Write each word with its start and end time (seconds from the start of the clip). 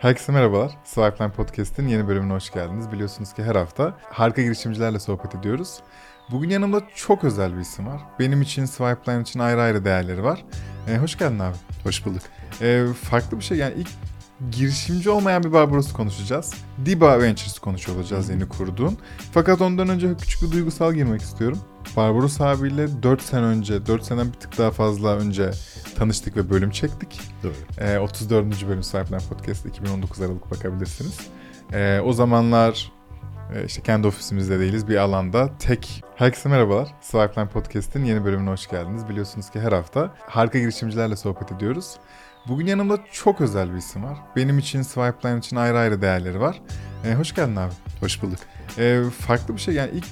Herkese 0.00 0.32
merhabalar. 0.32 0.72
Swipeline 0.84 1.32
Podcast'in 1.32 1.88
yeni 1.88 2.08
bölümüne 2.08 2.32
hoş 2.32 2.50
geldiniz. 2.50 2.92
Biliyorsunuz 2.92 3.32
ki 3.32 3.44
her 3.44 3.56
hafta 3.56 3.94
harika 4.10 4.42
girişimcilerle 4.42 4.98
sohbet 4.98 5.34
ediyoruz. 5.34 5.80
Bugün 6.30 6.50
yanımda 6.50 6.82
çok 6.94 7.24
özel 7.24 7.56
bir 7.56 7.60
isim 7.60 7.86
var. 7.86 8.00
Benim 8.18 8.42
için, 8.42 8.64
Swipeline 8.64 9.22
için 9.22 9.40
ayrı 9.40 9.60
ayrı 9.60 9.84
değerleri 9.84 10.24
var. 10.24 10.44
Ee, 10.88 10.96
hoş 10.96 11.18
geldin 11.18 11.38
abi. 11.38 11.56
Hoş 11.84 12.06
bulduk. 12.06 12.22
Ee, 12.60 12.86
farklı 13.02 13.38
bir 13.38 13.44
şey 13.44 13.58
yani 13.58 13.74
ilk 13.76 13.88
girişimci 14.52 15.10
olmayan 15.10 15.42
bir 15.42 15.52
Barbaros'u 15.52 15.96
konuşacağız. 15.96 16.54
Diba 16.84 17.20
Ventures 17.20 17.58
konuşuyor 17.58 17.98
olacağız 17.98 18.28
yeni 18.28 18.48
kurduğun. 18.48 18.98
Fakat 19.32 19.60
ondan 19.60 19.88
önce 19.88 20.16
küçük 20.16 20.42
bir 20.42 20.52
duygusal 20.52 20.94
girmek 20.94 21.20
istiyorum. 21.20 21.58
Barbaros 21.96 22.40
abiyle 22.40 23.02
4 23.02 23.22
sene 23.22 23.44
önce, 23.44 23.86
4 23.86 24.04
seneden 24.04 24.28
bir 24.28 24.38
tık 24.38 24.58
daha 24.58 24.70
fazla 24.70 25.16
önce 25.16 25.50
tanıştık 25.96 26.36
ve 26.36 26.50
bölüm 26.50 26.70
çektik. 26.70 27.20
Doğru. 27.42 27.52
Ee, 27.80 27.98
34. 27.98 28.68
bölüm 28.68 28.82
Sahiplen 28.82 29.20
Podcast 29.28 29.66
2019 29.66 30.20
Aralık 30.20 30.50
bakabilirsiniz. 30.50 31.18
Ee, 31.72 32.00
o 32.04 32.12
zamanlar 32.12 32.92
e, 33.54 33.64
işte 33.64 33.82
kendi 33.82 34.06
ofisimizde 34.06 34.60
değiliz 34.60 34.88
bir 34.88 34.96
alanda 34.96 35.50
tek. 35.58 36.04
Herkese 36.16 36.48
merhabalar. 36.48 36.88
Swipeline 37.00 37.48
Podcast'in 37.48 38.04
yeni 38.04 38.24
bölümüne 38.24 38.50
hoş 38.50 38.68
geldiniz. 38.68 39.08
Biliyorsunuz 39.08 39.50
ki 39.50 39.60
her 39.60 39.72
hafta 39.72 40.14
harika 40.26 40.58
girişimcilerle 40.58 41.16
sohbet 41.16 41.52
ediyoruz. 41.52 41.96
Bugün 42.48 42.66
yanımda 42.66 42.98
çok 43.12 43.40
özel 43.40 43.72
bir 43.72 43.78
isim 43.78 44.04
var. 44.04 44.18
Benim 44.36 44.58
için, 44.58 44.82
Swipeline 44.82 45.38
için 45.38 45.56
ayrı 45.56 45.78
ayrı 45.78 46.02
değerleri 46.02 46.40
var. 46.40 46.62
Ee, 47.04 47.14
hoş 47.14 47.34
geldin 47.34 47.56
abi. 47.56 47.72
Hoş 48.00 48.22
bulduk. 48.22 48.38
Ee, 48.78 49.02
farklı 49.18 49.54
bir 49.54 49.60
şey 49.60 49.74
yani 49.74 49.90
ilk 49.94 50.06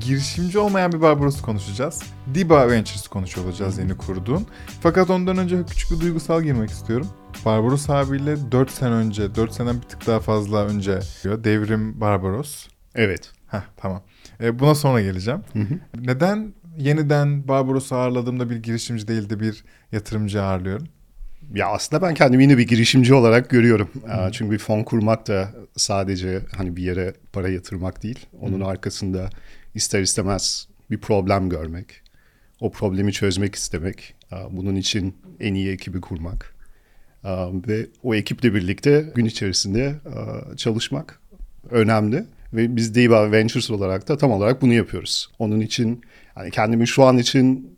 girişimci 0.00 0.58
olmayan 0.58 0.92
bir 0.92 1.00
Barbaros'u 1.00 1.42
konuşacağız. 1.42 2.02
Diba 2.34 2.70
Ventures 2.70 3.08
konuşuyor 3.08 3.46
olacağız 3.46 3.78
yeni 3.78 3.96
kurduğun. 3.96 4.46
Fakat 4.80 5.10
ondan 5.10 5.38
önce 5.38 5.64
küçük 5.70 5.90
bir 5.90 6.00
duygusal 6.00 6.42
girmek 6.42 6.70
istiyorum. 6.70 7.08
Barbaros 7.44 7.90
abiyle 7.90 8.52
4 8.52 8.70
sene 8.70 8.90
önce, 8.94 9.34
4 9.34 9.52
seneden 9.52 9.76
bir 9.76 9.88
tık 9.88 10.06
daha 10.06 10.20
fazla 10.20 10.64
önce. 10.64 11.00
Devrim 11.24 12.00
Barbaros. 12.00 12.66
Evet. 12.94 13.32
Heh 13.48 13.62
tamam. 13.76 14.02
Ee, 14.40 14.58
buna 14.58 14.74
sonra 14.74 15.00
geleceğim. 15.02 15.40
Hı 15.52 15.58
hı. 15.58 15.74
Neden 15.94 16.54
yeniden 16.78 17.48
Barbaros'u 17.48 17.96
ağırladığımda 17.96 18.50
bir 18.50 18.56
girişimci 18.56 19.08
değil 19.08 19.30
de 19.30 19.40
bir 19.40 19.64
yatırımcı 19.92 20.42
ağırlıyorum? 20.42 20.88
Ya 21.54 21.66
aslında 21.68 22.02
ben 22.02 22.14
kendimi 22.14 22.42
yine 22.42 22.58
bir 22.58 22.66
girişimci 22.66 23.14
olarak 23.14 23.50
görüyorum. 23.50 23.90
Aa, 24.08 24.32
Çünkü 24.32 24.52
bir 24.52 24.58
fon 24.58 24.82
kurmak 24.82 25.28
da 25.28 25.50
sadece 25.76 26.40
hani 26.56 26.76
bir 26.76 26.82
yere 26.82 27.14
para 27.32 27.48
yatırmak 27.48 28.02
değil. 28.02 28.26
Onun 28.40 28.60
arkasında 28.60 29.30
ister 29.74 30.00
istemez 30.02 30.68
bir 30.90 30.98
problem 30.98 31.48
görmek. 31.48 31.86
O 32.60 32.70
problemi 32.72 33.12
çözmek 33.12 33.54
istemek. 33.54 34.14
Aa, 34.30 34.56
Bunun 34.56 34.76
için 34.76 35.16
en 35.40 35.54
iyi 35.54 35.70
ekibi 35.70 36.00
kurmak. 36.00 36.54
Aa, 37.24 37.48
Ve 37.68 37.86
o 38.02 38.14
ekiple 38.14 38.54
birlikte 38.54 39.12
gün 39.14 39.24
içerisinde 39.24 39.94
aa, 40.16 40.56
çalışmak 40.56 41.20
önemli. 41.70 42.24
Ve 42.52 42.76
biz 42.76 42.94
Diva 42.94 43.32
Ventures 43.32 43.70
olarak 43.70 44.08
da 44.08 44.16
tam 44.18 44.30
olarak 44.30 44.62
bunu 44.62 44.72
yapıyoruz. 44.72 45.30
Onun 45.38 45.60
için 45.60 46.02
hani 46.34 46.50
kendimi 46.50 46.88
şu 46.88 47.04
an 47.04 47.18
için 47.18 47.76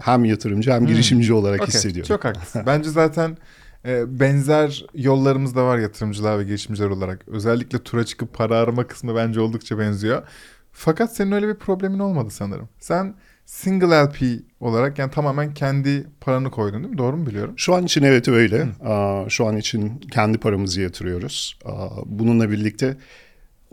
hem 0.00 0.24
yatırımcı 0.24 0.72
hem 0.72 0.86
girişimci 0.86 1.32
olarak 1.32 1.60
Okey, 1.60 1.74
hissediyorum. 1.74 2.08
Çok 2.08 2.24
haklısın. 2.24 2.62
Bence 2.66 2.90
zaten 2.90 3.36
e, 3.84 4.20
benzer 4.20 4.86
yollarımız 4.94 5.56
da 5.56 5.64
var 5.64 5.78
yatırımcılar 5.78 6.38
ve 6.38 6.44
girişimciler 6.44 6.88
olarak. 6.88 7.28
Özellikle 7.28 7.78
tura 7.78 8.04
çıkıp 8.04 8.34
para 8.34 8.56
arama 8.58 8.86
kısmı 8.86 9.16
bence 9.16 9.40
oldukça 9.40 9.78
benziyor. 9.78 10.22
Fakat 10.72 11.16
senin 11.16 11.32
öyle 11.32 11.48
bir 11.48 11.54
problemin 11.54 11.98
olmadı 11.98 12.30
sanırım. 12.30 12.68
Sen 12.80 13.14
single 13.46 14.02
LP 14.04 14.16
olarak 14.60 14.98
yani 14.98 15.10
tamamen 15.10 15.54
kendi 15.54 16.06
paranı 16.20 16.50
koydun 16.50 16.82
değil 16.82 16.90
mi? 16.90 16.98
Doğru 16.98 17.16
mu 17.16 17.26
biliyorum? 17.26 17.54
Şu 17.56 17.74
an 17.74 17.84
için 17.84 18.02
evet 18.02 18.28
öyle. 18.28 18.66
Aa, 18.84 19.24
Şu 19.28 19.46
an 19.46 19.56
için 19.56 19.98
kendi 19.98 20.38
paramızı 20.38 20.80
yatırıyoruz. 20.80 21.58
Bununla 22.06 22.50
birlikte 22.50 22.96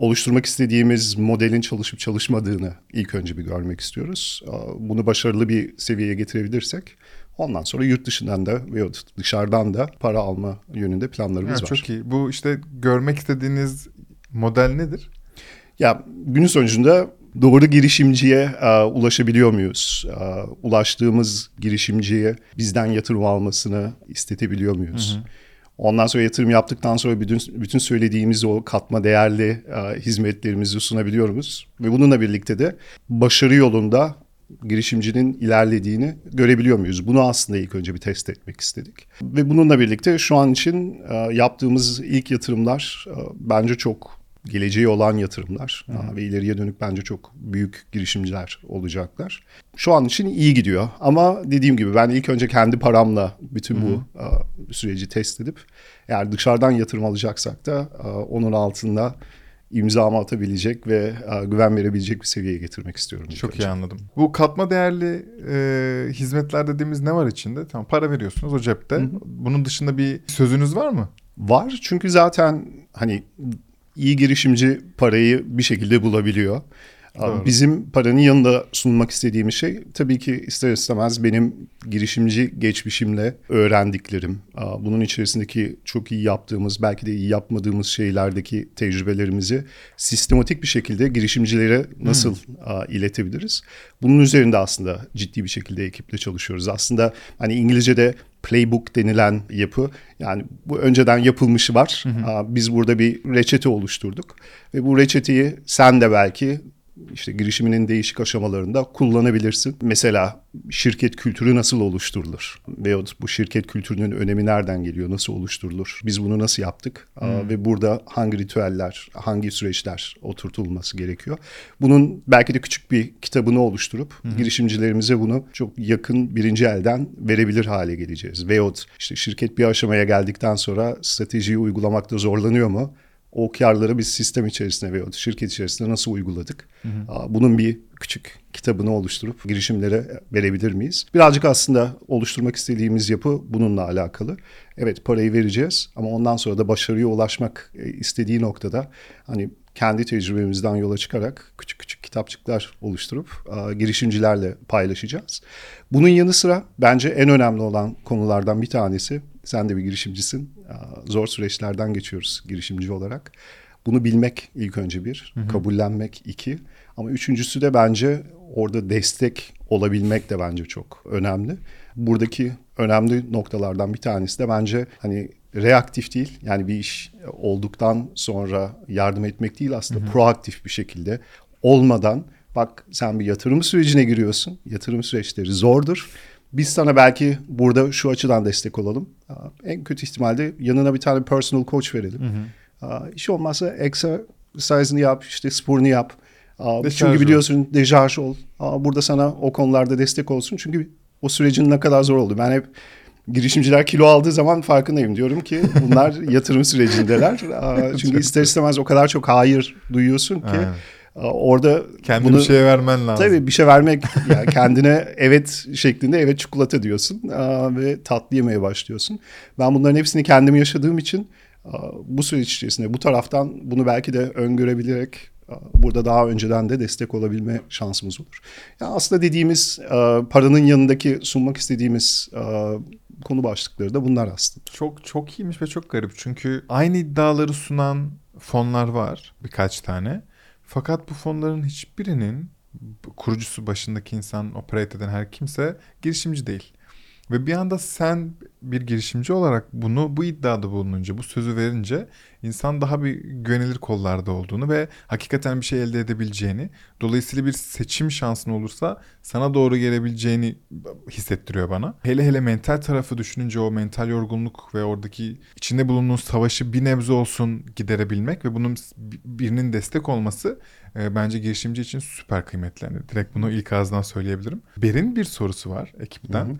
oluşturmak 0.02 0.46
istediğimiz 0.46 1.18
modelin 1.18 1.60
çalışıp 1.60 1.98
çalışmadığını 1.98 2.74
ilk 2.92 3.14
önce 3.14 3.38
bir 3.38 3.42
görmek 3.42 3.80
istiyoruz. 3.80 4.42
Bunu 4.78 5.06
başarılı 5.06 5.48
bir 5.48 5.78
seviyeye 5.78 6.14
getirebilirsek 6.14 6.96
ondan 7.38 7.62
sonra 7.62 7.84
yurt 7.84 8.06
dışından 8.06 8.46
da 8.46 8.60
veyahut 8.74 9.16
dışarıdan 9.16 9.74
da 9.74 9.86
para 10.00 10.18
alma 10.18 10.60
yönünde 10.74 11.08
planlarımız 11.08 11.58
Ha, 11.60 11.62
var. 11.62 11.68
çok 11.68 11.88
iyi. 11.88 12.10
Bu 12.10 12.30
işte 12.30 12.60
görmek 12.82 13.18
istediğiniz 13.18 13.88
model 14.32 14.68
nedir? 14.70 15.10
Ya 15.78 16.04
günün 16.26 16.46
sonucunda 16.46 17.10
doğru 17.42 17.66
girişimciye 17.66 18.50
e, 18.60 18.82
ulaşabiliyor 18.82 19.50
muyuz? 19.50 20.06
E, 20.20 20.24
ulaştığımız 20.62 21.50
girişimciye 21.60 22.36
bizden 22.58 22.86
yatırım 22.86 23.24
almasını 23.24 23.92
istetebiliyor 24.08 24.76
muyuz? 24.76 25.18
Ondan 25.82 26.06
sonra 26.06 26.22
yatırım 26.22 26.50
yaptıktan 26.50 26.96
sonra 26.96 27.20
bütün, 27.20 27.40
bütün 27.54 27.78
söylediğimiz 27.78 28.44
o 28.44 28.64
katma 28.64 29.04
değerli 29.04 29.48
e, 29.50 30.00
hizmetlerimizi 30.00 30.80
sunabiliyor 30.80 31.28
muyuz? 31.28 31.66
Ve 31.80 31.92
bununla 31.92 32.20
birlikte 32.20 32.58
de 32.58 32.76
başarı 33.08 33.54
yolunda 33.54 34.14
girişimcinin 34.64 35.32
ilerlediğini 35.32 36.14
görebiliyor 36.32 36.78
muyuz? 36.78 37.06
Bunu 37.06 37.20
aslında 37.20 37.58
ilk 37.58 37.74
önce 37.74 37.94
bir 37.94 37.98
test 37.98 38.28
etmek 38.28 38.60
istedik. 38.60 38.94
Ve 39.22 39.50
bununla 39.50 39.80
birlikte 39.80 40.18
şu 40.18 40.36
an 40.36 40.52
için 40.52 41.00
e, 41.10 41.14
yaptığımız 41.14 42.00
ilk 42.00 42.30
yatırımlar 42.30 43.06
e, 43.08 43.16
bence 43.34 43.74
çok 43.74 44.21
geleceği 44.44 44.88
olan 44.88 45.16
yatırımlar 45.16 45.86
e, 45.88 46.16
ve 46.16 46.22
ileriye 46.22 46.58
dönük 46.58 46.80
bence 46.80 47.02
çok 47.02 47.32
büyük 47.34 47.86
girişimciler 47.92 48.62
olacaklar. 48.68 49.44
Şu 49.76 49.92
an 49.92 50.04
için 50.04 50.26
iyi 50.26 50.54
gidiyor 50.54 50.88
ama 51.00 51.42
dediğim 51.44 51.76
gibi 51.76 51.94
ben 51.94 52.10
ilk 52.10 52.28
önce 52.28 52.48
kendi 52.48 52.78
paramla 52.78 53.38
bütün 53.40 53.82
bu 53.82 54.02
e, 54.18 54.24
süreci 54.72 55.08
test 55.08 55.40
edip 55.40 55.58
eğer 56.08 56.32
dışarıdan 56.32 56.70
yatırım 56.70 57.04
alacaksak 57.04 57.66
da 57.66 57.80
onun 58.30 58.52
altında 58.52 59.14
imzamı 59.70 60.18
atabilecek 60.18 60.86
ve 60.86 61.12
güven 61.46 61.76
verebilecek 61.76 62.20
bir 62.20 62.26
seviyeye 62.26 62.58
getirmek 62.58 62.96
istiyorum. 62.96 63.28
Çok 63.28 63.54
önce. 63.54 63.64
iyi 63.64 63.68
anladım. 63.68 63.98
Bu 64.16 64.32
katma 64.32 64.70
değerli 64.70 65.26
e, 65.48 66.12
hizmetler 66.12 66.66
dediğimiz 66.66 67.00
ne 67.00 67.12
var 67.12 67.26
içinde? 67.26 67.66
Tamam 67.66 67.86
para 67.86 68.10
veriyorsunuz 68.10 68.52
o 68.52 68.58
cepte. 68.58 69.08
Bunun 69.24 69.64
dışında 69.64 69.98
bir 69.98 70.20
sözünüz 70.26 70.76
var 70.76 70.88
mı? 70.88 71.08
Var 71.38 71.80
çünkü 71.82 72.10
zaten 72.10 72.66
hani 72.92 73.24
iyi 73.96 74.16
girişimci 74.16 74.80
parayı 74.98 75.42
bir 75.46 75.62
şekilde 75.62 76.02
bulabiliyor. 76.02 76.62
Doğru. 77.20 77.46
Bizim 77.46 77.90
paranın 77.90 78.18
yanında 78.18 78.64
sunmak 78.72 79.10
istediğimiz 79.10 79.54
şey 79.54 79.80
tabii 79.94 80.18
ki 80.18 80.44
ister 80.46 80.72
istemez 80.72 81.24
benim 81.24 81.54
girişimci 81.90 82.54
geçmişimle 82.58 83.34
öğrendiklerim. 83.48 84.38
Bunun 84.80 85.00
içerisindeki 85.00 85.76
çok 85.84 86.12
iyi 86.12 86.22
yaptığımız 86.22 86.82
belki 86.82 87.06
de 87.06 87.14
iyi 87.14 87.28
yapmadığımız 87.28 87.86
şeylerdeki 87.86 88.68
tecrübelerimizi 88.76 89.64
sistematik 89.96 90.62
bir 90.62 90.68
şekilde 90.68 91.08
girişimcilere 91.08 91.86
nasıl 92.00 92.36
aa, 92.64 92.84
iletebiliriz? 92.84 93.62
Bunun 94.02 94.20
üzerinde 94.20 94.56
aslında 94.56 95.06
ciddi 95.16 95.44
bir 95.44 95.48
şekilde 95.48 95.84
ekiple 95.84 96.18
çalışıyoruz. 96.18 96.68
Aslında 96.68 97.14
hani 97.38 97.54
İngilizce'de 97.54 98.14
playbook 98.42 98.96
denilen 98.96 99.42
yapı. 99.50 99.90
Yani 100.18 100.44
bu 100.66 100.78
önceden 100.78 101.18
yapılmışı 101.18 101.74
var. 101.74 102.04
Aa, 102.26 102.54
Biz 102.54 102.72
burada 102.72 102.98
bir 102.98 103.24
reçete 103.24 103.68
oluşturduk. 103.68 104.36
Ve 104.74 104.84
bu 104.84 104.98
reçeteyi 104.98 105.54
sen 105.66 106.00
de 106.00 106.10
belki 106.12 106.60
işte 107.12 107.32
girişiminin 107.32 107.88
değişik 107.88 108.20
aşamalarında 108.20 108.82
kullanabilirsin. 108.84 109.76
Mesela 109.82 110.44
şirket 110.70 111.16
kültürü 111.16 111.54
nasıl 111.54 111.80
oluşturulur? 111.80 112.54
Veyahut 112.68 113.20
bu 113.20 113.28
şirket 113.28 113.66
kültürünün 113.66 114.10
önemi 114.10 114.46
nereden 114.46 114.84
geliyor? 114.84 115.10
Nasıl 115.10 115.32
oluşturulur? 115.32 116.00
Biz 116.04 116.22
bunu 116.22 116.38
nasıl 116.38 116.62
yaptık? 116.62 117.08
Aa, 117.16 117.48
Ve 117.48 117.64
burada 117.64 118.02
hangi 118.06 118.38
ritüeller, 118.38 119.08
hangi 119.14 119.50
süreçler 119.50 120.16
oturtulması 120.22 120.96
gerekiyor? 120.96 121.38
Bunun 121.80 122.22
belki 122.26 122.54
de 122.54 122.60
küçük 122.60 122.90
bir 122.90 123.12
kitabını 123.22 123.60
oluşturup 123.60 124.14
girişimcilerimize 124.36 125.18
bunu 125.20 125.44
çok 125.52 125.78
yakın 125.78 126.36
birinci 126.36 126.64
elden 126.64 127.08
verebilir 127.18 127.64
hale 127.66 127.94
geleceğiz. 127.94 128.48
Veyahut 128.48 128.84
işte 128.98 129.16
şirket 129.16 129.58
bir 129.58 129.64
aşamaya 129.64 130.04
geldikten 130.04 130.54
sonra 130.54 130.96
stratejiyi 131.02 131.58
uygulamakta 131.58 132.18
zorlanıyor 132.18 132.68
mu? 132.68 132.94
O 133.32 133.52
karları 133.52 133.98
biz 133.98 134.08
sistem 134.08 134.46
içerisinde 134.46 134.92
veya 134.92 135.04
şirket 135.12 135.52
içerisinde 135.52 135.90
nasıl 135.90 136.12
uyguladık? 136.12 136.68
Aa, 137.08 137.34
Bunun 137.34 137.58
bir 137.58 137.78
küçük 138.00 138.38
kitabını 138.52 138.92
oluşturup 138.94 139.48
girişimlere 139.48 140.20
verebilir 140.32 140.72
miyiz? 140.72 141.06
Birazcık 141.14 141.44
aslında 141.44 141.96
oluşturmak 142.08 142.56
istediğimiz 142.56 143.10
yapı 143.10 143.40
bununla 143.48 143.84
alakalı. 143.84 144.36
Evet 144.76 145.04
parayı 145.04 145.32
vereceğiz 145.32 145.90
ama 145.96 146.08
ondan 146.08 146.36
sonra 146.36 146.58
da 146.58 146.68
başarıya 146.68 147.06
ulaşmak 147.06 147.72
e, 147.78 147.90
istediği 147.92 148.40
noktada 148.40 148.90
hani 149.26 149.50
kendi 149.74 150.04
tecrübemizden 150.04 150.76
yola 150.76 150.96
çıkarak 150.96 151.52
küçük 151.58 151.78
küçük 151.78 152.02
kitapçıklar 152.02 152.74
oluşturup 152.80 153.30
aa, 153.50 153.72
girişimcilerle 153.72 154.54
paylaşacağız. 154.68 155.42
Bunun 155.92 156.08
yanı 156.08 156.32
sıra 156.32 156.64
bence 156.78 157.08
en 157.08 157.28
önemli 157.28 157.62
olan 157.62 157.96
konulardan 158.04 158.62
bir 158.62 158.66
tanesi 158.66 159.20
sen 159.44 159.68
de 159.68 159.76
bir 159.76 159.82
girişimcisin. 159.82 160.50
Zor 161.06 161.26
süreçlerden 161.26 161.94
geçiyoruz 161.94 162.42
girişimci 162.48 162.92
olarak. 162.92 163.32
Bunu 163.86 164.04
bilmek 164.04 164.48
ilk 164.54 164.78
önce 164.78 165.04
bir, 165.04 165.34
kabullenmek 165.48 166.22
iki. 166.24 166.58
Ama 166.96 167.10
üçüncüsü 167.10 167.60
de 167.60 167.74
bence 167.74 168.22
orada 168.54 168.90
destek 168.90 169.54
olabilmek 169.68 170.30
de 170.30 170.38
bence 170.38 170.64
çok 170.64 171.04
önemli. 171.10 171.56
Buradaki 171.96 172.52
önemli 172.78 173.32
noktalardan 173.32 173.94
bir 173.94 173.98
tanesi 173.98 174.38
de 174.38 174.48
bence 174.48 174.86
hani 174.98 175.28
reaktif 175.56 176.14
değil. 176.14 176.38
Yani 176.42 176.68
bir 176.68 176.74
iş 176.74 177.12
olduktan 177.32 178.10
sonra 178.14 178.76
yardım 178.88 179.24
etmek 179.24 179.60
değil 179.60 179.76
aslında 179.76 180.00
hı 180.00 180.04
hı. 180.04 180.12
proaktif 180.12 180.64
bir 180.64 180.70
şekilde 180.70 181.20
olmadan 181.62 182.24
bak 182.56 182.84
sen 182.90 183.20
bir 183.20 183.24
yatırım 183.24 183.62
sürecine 183.62 184.04
giriyorsun. 184.04 184.58
Yatırım 184.66 185.02
süreçleri 185.02 185.52
zordur. 185.52 186.10
Biz 186.52 186.68
sana 186.68 186.96
belki 186.96 187.38
burada 187.48 187.92
şu 187.92 188.10
açıdan 188.10 188.44
destek 188.44 188.78
olalım. 188.78 189.08
En 189.64 189.84
kötü 189.84 190.06
ihtimalde 190.06 190.52
yanına 190.60 190.94
bir 190.94 191.00
tane 191.00 191.24
personal 191.24 191.66
coach 191.66 191.94
verelim. 191.94 192.20
Hı 192.20 192.86
hı. 192.86 193.10
İş 193.14 193.30
olmazsa 193.30 193.76
exercise'ını 193.76 195.00
yap, 195.00 195.24
işte 195.24 195.50
sporunu 195.50 195.88
yap. 195.88 196.12
Deşarj 196.58 197.12
Çünkü 197.12 197.20
biliyorsun 197.24 197.68
deşarj 197.74 198.18
ol. 198.18 198.34
Burada 198.60 199.02
sana 199.02 199.28
o 199.28 199.52
konularda 199.52 199.98
destek 199.98 200.30
olsun. 200.30 200.56
Çünkü 200.56 200.90
o 201.22 201.28
sürecin 201.28 201.70
ne 201.70 201.80
kadar 201.80 202.02
zor 202.02 202.16
oldu. 202.16 202.38
Ben 202.38 202.52
hep 202.52 202.66
girişimciler 203.28 203.86
kilo 203.86 204.06
aldığı 204.06 204.32
zaman 204.32 204.60
farkındayım. 204.60 205.16
Diyorum 205.16 205.40
ki 205.40 205.60
bunlar 205.82 206.14
yatırım 206.14 206.64
sürecindeler. 206.64 207.38
Çünkü 207.98 208.20
ister 208.20 208.42
istemez 208.42 208.78
o 208.78 208.84
kadar 208.84 209.08
çok 209.08 209.28
hayır 209.28 209.76
duyuyorsun 209.92 210.34
ki. 210.40 210.46
Aynen. 210.46 210.74
Orada 211.14 211.82
Kendi 212.02 212.24
bunu, 212.24 212.36
bir 212.36 212.42
şey 212.42 212.64
vermen 212.64 213.08
lazım. 213.08 213.26
Tabii 213.26 213.46
bir 213.46 213.52
şey 213.52 213.66
vermek 213.66 214.04
yani 214.30 214.46
kendine 214.46 215.08
evet 215.16 215.66
şeklinde 215.74 216.18
evet 216.18 216.38
çikolata 216.38 216.82
diyorsun 216.82 217.22
ve 217.76 218.02
tatlı 218.02 218.36
yemeye 218.36 218.62
başlıyorsun. 218.62 219.18
Ben 219.58 219.74
bunların 219.74 219.96
hepsini 219.96 220.22
kendim 220.22 220.56
yaşadığım 220.56 220.98
için 220.98 221.28
bu 222.04 222.22
süreç 222.22 222.54
içerisinde 222.54 222.94
bu 222.94 222.98
taraftan 222.98 223.70
bunu 223.70 223.86
belki 223.86 224.12
de 224.12 224.18
öngörebilerek 224.18 225.16
burada 225.74 226.04
daha 226.04 226.26
önceden 226.26 226.68
de 226.68 226.80
destek 226.80 227.14
olabilme 227.14 227.60
şansımız 227.68 228.20
olur. 228.20 228.40
Yani 228.80 228.94
aslında 228.94 229.22
dediğimiz 229.22 229.78
paranın 230.30 230.66
yanındaki 230.66 231.18
sunmak 231.22 231.56
istediğimiz 231.56 232.28
konu 233.24 233.44
başlıkları 233.44 233.94
da 233.94 234.04
bunlar 234.04 234.28
aslında. 234.34 234.64
Çok 234.72 235.04
çok 235.04 235.38
iyiymiş 235.38 235.62
ve 235.62 235.66
çok 235.66 235.90
garip. 235.90 236.12
Çünkü 236.16 236.64
aynı 236.68 236.96
iddiaları 236.96 237.52
sunan 237.52 238.10
fonlar 238.38 238.88
var 238.88 239.34
birkaç 239.44 239.80
tane. 239.80 240.22
Fakat 240.74 241.10
bu 241.10 241.14
fonların 241.14 241.64
hiçbirinin 241.64 242.50
kurucusu 243.16 243.66
başındaki 243.66 244.16
insan, 244.16 244.54
operate 244.54 244.98
eden 244.98 245.08
her 245.08 245.32
kimse 245.32 245.78
girişimci 246.02 246.46
değil. 246.46 246.71
Ve 247.32 247.46
bir 247.46 247.52
anda 247.52 247.78
sen 247.78 248.34
bir 248.62 248.80
girişimci 248.80 249.32
olarak 249.32 249.72
bunu 249.72 250.16
bu 250.16 250.24
iddiada 250.24 250.70
bulununca, 250.70 251.18
bu 251.18 251.22
sözü 251.22 251.56
verince 251.56 252.08
insan 252.42 252.80
daha 252.80 253.04
bir 253.04 253.14
güvenilir 253.24 253.78
kollarda 253.78 254.32
olduğunu 254.32 254.68
ve 254.68 254.88
hakikaten 255.06 255.60
bir 255.60 255.66
şey 255.66 255.82
elde 255.82 256.00
edebileceğini, 256.00 256.70
dolayısıyla 257.00 257.46
bir 257.46 257.52
seçim 257.52 258.10
şansın 258.10 258.50
olursa 258.50 259.00
sana 259.22 259.54
doğru 259.54 259.76
gelebileceğini 259.76 260.58
hissettiriyor 261.10 261.70
bana. 261.70 261.94
Hele 262.02 262.24
hele 262.26 262.40
mental 262.40 262.76
tarafı 262.76 263.18
düşününce 263.18 263.60
o 263.60 263.70
mental 263.70 264.08
yorgunluk 264.08 264.74
ve 264.74 264.84
oradaki 264.84 265.40
içinde 265.56 265.88
bulunduğun 265.88 266.16
savaşı 266.16 266.72
bir 266.72 266.84
nebze 266.84 267.12
olsun 267.12 267.66
giderebilmek 267.76 268.44
ve 268.44 268.54
bunun 268.54 268.76
birinin 269.24 269.72
destek 269.72 270.08
olması 270.08 270.60
e, 270.96 271.14
bence 271.14 271.38
girişimci 271.38 271.82
için 271.82 271.98
süper 271.98 272.46
kıymetli. 272.46 272.84
Yani 272.84 272.98
direkt 273.08 273.34
bunu 273.34 273.50
ilk 273.50 273.72
ağızdan 273.72 274.02
söyleyebilirim. 274.02 274.62
Ber'in 274.76 275.16
bir 275.16 275.24
sorusu 275.24 275.70
var 275.70 275.92
ekipten. 276.00 276.44
Hı 276.44 276.50
hı. 276.50 276.56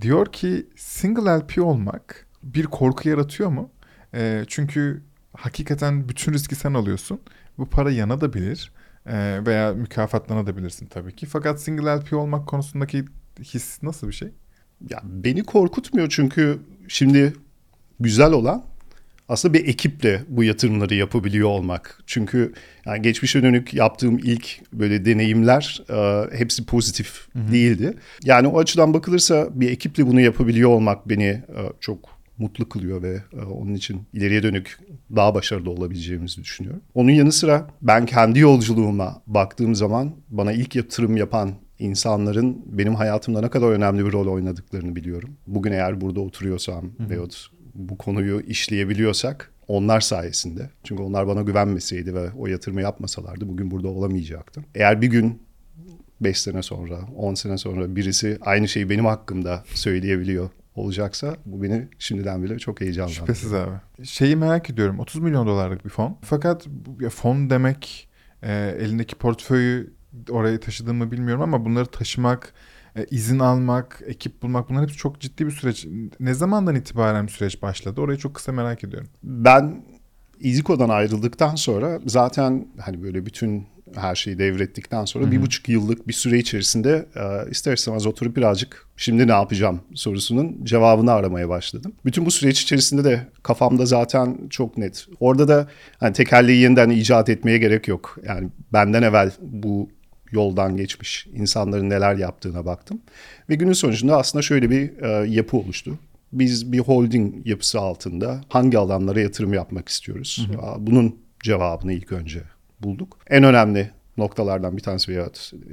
Diyor 0.00 0.32
ki 0.32 0.66
single 0.76 1.38
LP 1.38 1.58
olmak 1.58 2.26
bir 2.42 2.64
korku 2.64 3.08
yaratıyor 3.08 3.50
mu? 3.50 3.70
E, 4.14 4.44
çünkü 4.48 5.02
hakikaten 5.32 6.08
bütün 6.08 6.32
riski 6.32 6.54
sen 6.54 6.74
alıyorsun. 6.74 7.20
Bu 7.58 7.66
para 7.66 7.90
yanabilir 7.90 8.72
e, 9.06 9.46
veya 9.46 9.72
mükafatlanabilirsin 9.72 10.86
tabii 10.86 11.16
ki. 11.16 11.26
Fakat 11.26 11.60
single 11.60 11.96
LP 11.96 12.12
olmak 12.12 12.48
konusundaki 12.48 13.04
his 13.42 13.82
nasıl 13.82 14.08
bir 14.08 14.12
şey? 14.12 14.28
Ya 14.90 15.00
beni 15.04 15.44
korkutmuyor 15.44 16.08
çünkü 16.08 16.58
şimdi 16.88 17.32
güzel 18.00 18.32
olan 18.32 18.64
aslında 19.28 19.54
bir 19.54 19.68
ekiple 19.68 20.22
bu 20.28 20.44
yatırımları 20.44 20.94
yapabiliyor 20.94 21.48
olmak. 21.48 22.02
Çünkü 22.06 22.52
yani 22.86 23.02
geçmişe 23.02 23.42
dönük 23.42 23.74
yaptığım 23.74 24.18
ilk 24.18 24.60
böyle 24.72 25.04
deneyimler 25.04 25.82
e, 25.90 26.24
hepsi 26.38 26.66
pozitif 26.66 27.28
Hı-hı. 27.32 27.52
değildi. 27.52 27.94
Yani 28.24 28.48
o 28.48 28.58
açıdan 28.58 28.94
bakılırsa 28.94 29.48
bir 29.52 29.70
ekiple 29.70 30.06
bunu 30.06 30.20
yapabiliyor 30.20 30.70
olmak 30.70 31.08
beni 31.08 31.24
e, 31.24 31.42
çok 31.80 32.16
mutlu 32.38 32.68
kılıyor 32.68 33.02
ve 33.02 33.22
e, 33.32 33.44
onun 33.44 33.74
için 33.74 34.02
ileriye 34.12 34.42
dönük 34.42 34.78
daha 35.16 35.34
başarılı 35.34 35.70
olabileceğimizi 35.70 36.40
düşünüyorum. 36.40 36.82
Onun 36.94 37.10
yanı 37.10 37.32
sıra 37.32 37.66
ben 37.82 38.06
kendi 38.06 38.38
yolculuğuma 38.38 39.22
baktığım 39.26 39.74
zaman 39.74 40.12
bana 40.28 40.52
ilk 40.52 40.76
yatırım 40.76 41.16
yapan 41.16 41.54
insanların 41.78 42.62
benim 42.66 42.94
hayatımda 42.94 43.40
ne 43.40 43.50
kadar 43.50 43.68
önemli 43.68 44.06
bir 44.06 44.12
rol 44.12 44.26
oynadıklarını 44.26 44.96
biliyorum. 44.96 45.36
Bugün 45.46 45.72
eğer 45.72 46.00
burada 46.00 46.20
oturuyorsam 46.20 46.82
Hı-hı. 46.82 47.10
veyahut 47.10 47.55
bu 47.78 47.98
konuyu 47.98 48.40
işleyebiliyorsak 48.40 49.52
onlar 49.68 50.00
sayesinde. 50.00 50.70
Çünkü 50.84 51.02
onlar 51.02 51.26
bana 51.26 51.42
güvenmeseydi 51.42 52.14
ve 52.14 52.30
o 52.38 52.46
yatırımı 52.46 52.82
yapmasalardı 52.82 53.48
bugün 53.48 53.70
burada 53.70 53.88
olamayacaktım. 53.88 54.64
Eğer 54.74 55.02
bir 55.02 55.06
gün 55.06 55.42
5 56.20 56.40
sene 56.40 56.62
sonra, 56.62 56.98
10 57.16 57.34
sene 57.34 57.58
sonra 57.58 57.96
birisi 57.96 58.38
aynı 58.40 58.68
şeyi 58.68 58.90
benim 58.90 59.04
hakkımda 59.04 59.64
söyleyebiliyor 59.74 60.50
olacaksa 60.74 61.36
bu 61.46 61.62
beni 61.62 61.88
şimdiden 61.98 62.42
bile 62.42 62.58
çok 62.58 62.80
heyecanlandırıyor. 62.80 63.26
Şüphesiz 63.26 63.54
abi. 63.54 63.70
Şeyi 64.02 64.36
merak 64.36 64.70
ediyorum. 64.70 64.98
30 64.98 65.22
milyon 65.22 65.46
dolarlık 65.46 65.84
bir 65.84 65.90
fon. 65.90 66.18
Fakat 66.22 66.66
ya 67.00 67.10
fon 67.10 67.50
demek 67.50 68.08
e, 68.42 68.76
elindeki 68.78 69.14
portföyü 69.14 69.92
oraya 70.30 70.60
taşıdığımı 70.60 71.10
bilmiyorum 71.10 71.42
ama 71.42 71.64
bunları 71.64 71.86
taşımak, 71.86 72.52
e, 72.96 73.06
izin 73.10 73.38
almak, 73.38 74.02
ekip 74.06 74.42
bulmak 74.42 74.68
bunlar 74.70 74.82
hepsi 74.82 74.96
çok 74.96 75.20
ciddi 75.20 75.46
bir 75.46 75.50
süreç. 75.50 75.86
Ne 76.20 76.34
zamandan 76.34 76.74
itibaren 76.74 77.26
süreç 77.26 77.62
başladı? 77.62 78.00
Orayı 78.00 78.18
çok 78.18 78.34
kısa 78.34 78.52
merak 78.52 78.84
ediyorum. 78.84 79.08
Ben 79.22 79.84
İziko'dan 80.40 80.88
ayrıldıktan 80.88 81.54
sonra 81.54 82.00
zaten 82.06 82.68
hani 82.80 83.02
böyle 83.02 83.26
bütün 83.26 83.66
her 83.94 84.14
şeyi 84.14 84.38
devrettikten 84.38 85.04
sonra 85.04 85.24
Hı-hı. 85.24 85.32
bir 85.32 85.42
buçuk 85.42 85.68
yıllık 85.68 86.08
bir 86.08 86.12
süre 86.12 86.38
içerisinde 86.38 87.06
e, 87.16 87.50
ister 87.50 87.72
istemez 87.72 88.06
oturup 88.06 88.36
birazcık 88.36 88.86
şimdi 88.96 89.28
ne 89.28 89.32
yapacağım 89.32 89.80
sorusunun 89.94 90.64
cevabını 90.64 91.12
aramaya 91.12 91.48
başladım. 91.48 91.92
Bütün 92.04 92.26
bu 92.26 92.30
süreç 92.30 92.62
içerisinde 92.62 93.04
de 93.04 93.28
kafamda 93.42 93.86
zaten 93.86 94.38
çok 94.50 94.78
net. 94.78 95.06
Orada 95.20 95.48
da 95.48 95.68
hani 96.00 96.12
tekerleği 96.12 96.62
yeniden 96.62 96.90
icat 96.90 97.28
etmeye 97.28 97.58
gerek 97.58 97.88
yok. 97.88 98.18
Yani 98.26 98.48
benden 98.72 99.02
evvel 99.02 99.30
bu 99.40 99.88
yoldan 100.30 100.76
geçmiş 100.76 101.26
insanların 101.34 101.90
neler 101.90 102.16
yaptığına 102.16 102.66
baktım. 102.66 103.00
Ve 103.48 103.54
günün 103.54 103.72
sonucunda 103.72 104.16
aslında 104.16 104.42
şöyle 104.42 104.70
bir 104.70 105.02
e, 105.02 105.30
yapı 105.30 105.56
oluştu. 105.56 105.98
Biz 106.32 106.72
bir 106.72 106.78
holding 106.78 107.46
yapısı 107.46 107.80
altında 107.80 108.40
hangi 108.48 108.78
alanlara 108.78 109.20
yatırım 109.20 109.54
yapmak 109.54 109.88
istiyoruz? 109.88 110.48
Hı 110.50 110.58
hı. 110.58 110.86
Bunun 110.86 111.16
cevabını 111.42 111.92
ilk 111.92 112.12
önce 112.12 112.42
bulduk. 112.80 113.18
En 113.30 113.44
önemli 113.44 113.90
noktalardan 114.16 114.76
bir 114.76 114.82
tanesi 114.82 115.12
veya 115.12 115.30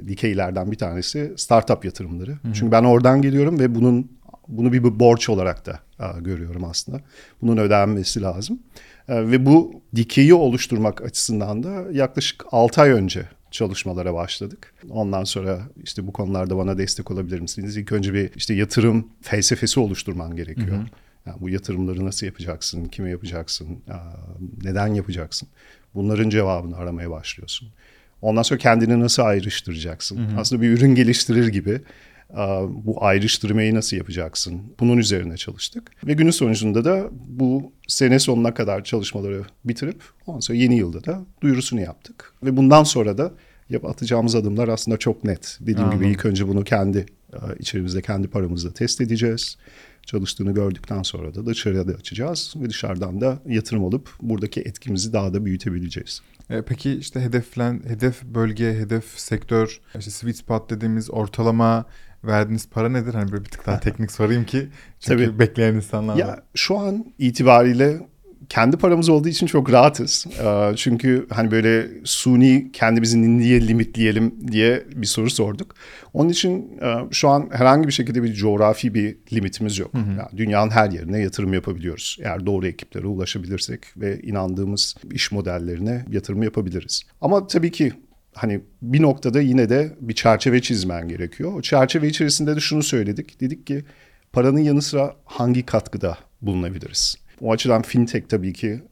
dikeylerden 0.08 0.72
bir 0.72 0.76
tanesi 0.76 1.32
startup 1.36 1.84
yatırımları. 1.84 2.30
Hı 2.30 2.48
hı. 2.48 2.52
Çünkü 2.54 2.72
ben 2.72 2.84
oradan 2.84 3.22
geliyorum 3.22 3.58
ve 3.58 3.74
bunun 3.74 4.10
bunu 4.48 4.72
bir 4.72 5.00
borç 5.00 5.28
olarak 5.28 5.66
da 5.66 5.80
a, 5.98 6.18
görüyorum 6.18 6.64
aslında. 6.64 7.00
Bunun 7.42 7.56
ödenmesi 7.56 8.22
lazım. 8.22 8.58
E, 9.08 9.30
ve 9.30 9.46
bu 9.46 9.82
dikeyi 9.96 10.34
oluşturmak 10.34 11.02
açısından 11.02 11.62
da 11.62 11.84
yaklaşık 11.92 12.44
6 12.50 12.82
ay 12.82 12.90
önce 12.90 13.28
çalışmalara 13.54 14.14
başladık. 14.14 14.74
Ondan 14.90 15.24
sonra 15.24 15.60
işte 15.84 16.06
bu 16.06 16.12
konularda 16.12 16.56
bana 16.56 16.78
destek 16.78 17.10
olabilir 17.10 17.40
misiniz? 17.40 17.76
İlk 17.76 17.92
önce 17.92 18.14
bir 18.14 18.30
işte 18.36 18.54
yatırım 18.54 19.08
felsefesi 19.22 19.80
oluşturman 19.80 20.36
gerekiyor. 20.36 20.76
Hı 20.76 20.80
hı. 20.80 20.86
Yani 21.26 21.40
bu 21.40 21.48
yatırımları 21.48 22.06
nasıl 22.06 22.26
yapacaksın, 22.26 22.84
kime 22.84 23.10
yapacaksın, 23.10 23.78
neden 24.64 24.86
yapacaksın? 24.86 25.48
Bunların 25.94 26.30
cevabını 26.30 26.76
aramaya 26.76 27.10
başlıyorsun. 27.10 27.68
Ondan 28.22 28.42
sonra 28.42 28.58
kendini 28.58 29.00
nasıl 29.00 29.22
ayrıştıracaksın? 29.22 30.16
Hı 30.16 30.34
hı. 30.34 30.40
Aslında 30.40 30.62
bir 30.62 30.70
ürün 30.70 30.94
geliştirir 30.94 31.48
gibi 31.48 31.80
bu 32.70 33.04
ayrıştırmayı 33.04 33.74
nasıl 33.74 33.96
yapacaksın? 33.96 34.62
Bunun 34.80 34.98
üzerine 34.98 35.36
çalıştık. 35.36 35.90
Ve 36.06 36.12
günün 36.12 36.30
sonucunda 36.30 36.84
da 36.84 37.08
bu 37.26 37.72
sene 37.88 38.18
sonuna 38.18 38.54
kadar 38.54 38.84
çalışmaları 38.84 39.42
bitirip 39.64 40.02
ondan 40.26 40.40
sonra 40.40 40.58
yeni 40.58 40.76
yılda 40.76 41.04
da 41.04 41.22
duyurusunu 41.40 41.80
yaptık. 41.80 42.34
Ve 42.42 42.56
bundan 42.56 42.84
sonra 42.84 43.18
da 43.18 43.32
yap 43.70 43.84
atacağımız 43.84 44.34
adımlar 44.34 44.68
aslında 44.68 44.96
çok 44.96 45.24
net. 45.24 45.58
Dediğim 45.60 45.80
Anladım. 45.80 45.98
gibi 45.98 46.10
ilk 46.10 46.24
önce 46.24 46.48
bunu 46.48 46.64
kendi 46.64 47.06
içerimizde 47.58 48.02
kendi 48.02 48.28
paramızla 48.28 48.72
test 48.72 49.00
edeceğiz. 49.00 49.56
Çalıştığını 50.06 50.54
gördükten 50.54 51.02
sonra 51.02 51.34
da 51.34 51.46
dışarıya 51.46 51.88
da 51.88 51.92
açacağız 51.92 52.54
ve 52.56 52.70
dışarıdan 52.70 53.20
da 53.20 53.38
yatırım 53.46 53.84
alıp 53.84 54.10
buradaki 54.22 54.60
etkimizi 54.60 55.12
daha 55.12 55.34
da 55.34 55.44
büyütebileceğiz. 55.44 56.22
E, 56.50 56.62
peki 56.62 56.92
işte 56.92 57.20
hedeflen 57.20 57.82
hedef 57.86 58.22
bölge, 58.22 58.74
hedef 58.74 59.04
sektör, 59.04 59.80
işte 59.98 60.10
sweet 60.10 60.36
spot 60.36 60.70
dediğimiz 60.70 61.10
ortalama 61.10 61.84
verdiğiniz 62.26 62.68
para 62.68 62.88
nedir? 62.88 63.14
Hani 63.14 63.32
böyle 63.32 63.44
bir 63.44 63.50
tık 63.50 63.66
daha 63.66 63.80
teknik 63.80 64.12
sorayım 64.12 64.44
ki 64.44 64.68
çünkü 65.00 65.26
Tabii. 65.26 65.38
bekleyen 65.38 65.74
insanlar 65.74 66.16
Ya 66.16 66.42
şu 66.54 66.78
an 66.78 67.04
itibariyle 67.18 68.00
kendi 68.48 68.76
paramız 68.76 69.08
olduğu 69.08 69.28
için 69.28 69.46
çok 69.46 69.72
rahatız. 69.72 70.26
Ee, 70.44 70.72
çünkü 70.76 71.26
hani 71.30 71.50
böyle 71.50 71.88
suni 72.04 72.70
kendimizi 72.72 73.38
niye 73.38 73.68
limitleyelim 73.68 74.34
diye 74.52 74.84
bir 74.94 75.06
soru 75.06 75.30
sorduk. 75.30 75.74
Onun 76.12 76.28
için 76.28 76.78
e, 76.82 76.94
şu 77.10 77.28
an 77.28 77.48
herhangi 77.52 77.86
bir 77.88 77.92
şekilde 77.92 78.22
bir 78.22 78.34
coğrafi 78.34 78.94
bir 78.94 79.16
limitimiz 79.32 79.78
yok. 79.78 79.90
Yani 79.94 80.28
dünyanın 80.36 80.70
her 80.70 80.90
yerine 80.90 81.18
yatırım 81.18 81.54
yapabiliyoruz. 81.54 82.18
Eğer 82.22 82.46
doğru 82.46 82.66
ekiplere 82.66 83.06
ulaşabilirsek 83.06 83.80
ve 83.96 84.20
inandığımız 84.20 84.94
iş 85.12 85.32
modellerine 85.32 86.04
yatırım 86.10 86.42
yapabiliriz. 86.42 87.02
Ama 87.20 87.46
tabii 87.46 87.72
ki 87.72 87.92
hani 88.34 88.60
bir 88.82 89.02
noktada 89.02 89.40
yine 89.40 89.68
de 89.68 89.96
bir 90.00 90.14
çerçeve 90.14 90.62
çizmen 90.62 91.08
gerekiyor. 91.08 91.52
O 91.52 91.62
çerçeve 91.62 92.08
içerisinde 92.08 92.56
de 92.56 92.60
şunu 92.60 92.82
söyledik. 92.82 93.40
Dedik 93.40 93.66
ki 93.66 93.84
paranın 94.32 94.60
yanı 94.60 94.82
sıra 94.82 95.16
hangi 95.24 95.66
katkıda 95.66 96.18
bulunabiliriz? 96.42 97.16
O 97.40 97.52
açıdan 97.52 97.82
fintech 97.82 98.28
tabii 98.28 98.52
ki 98.52 98.82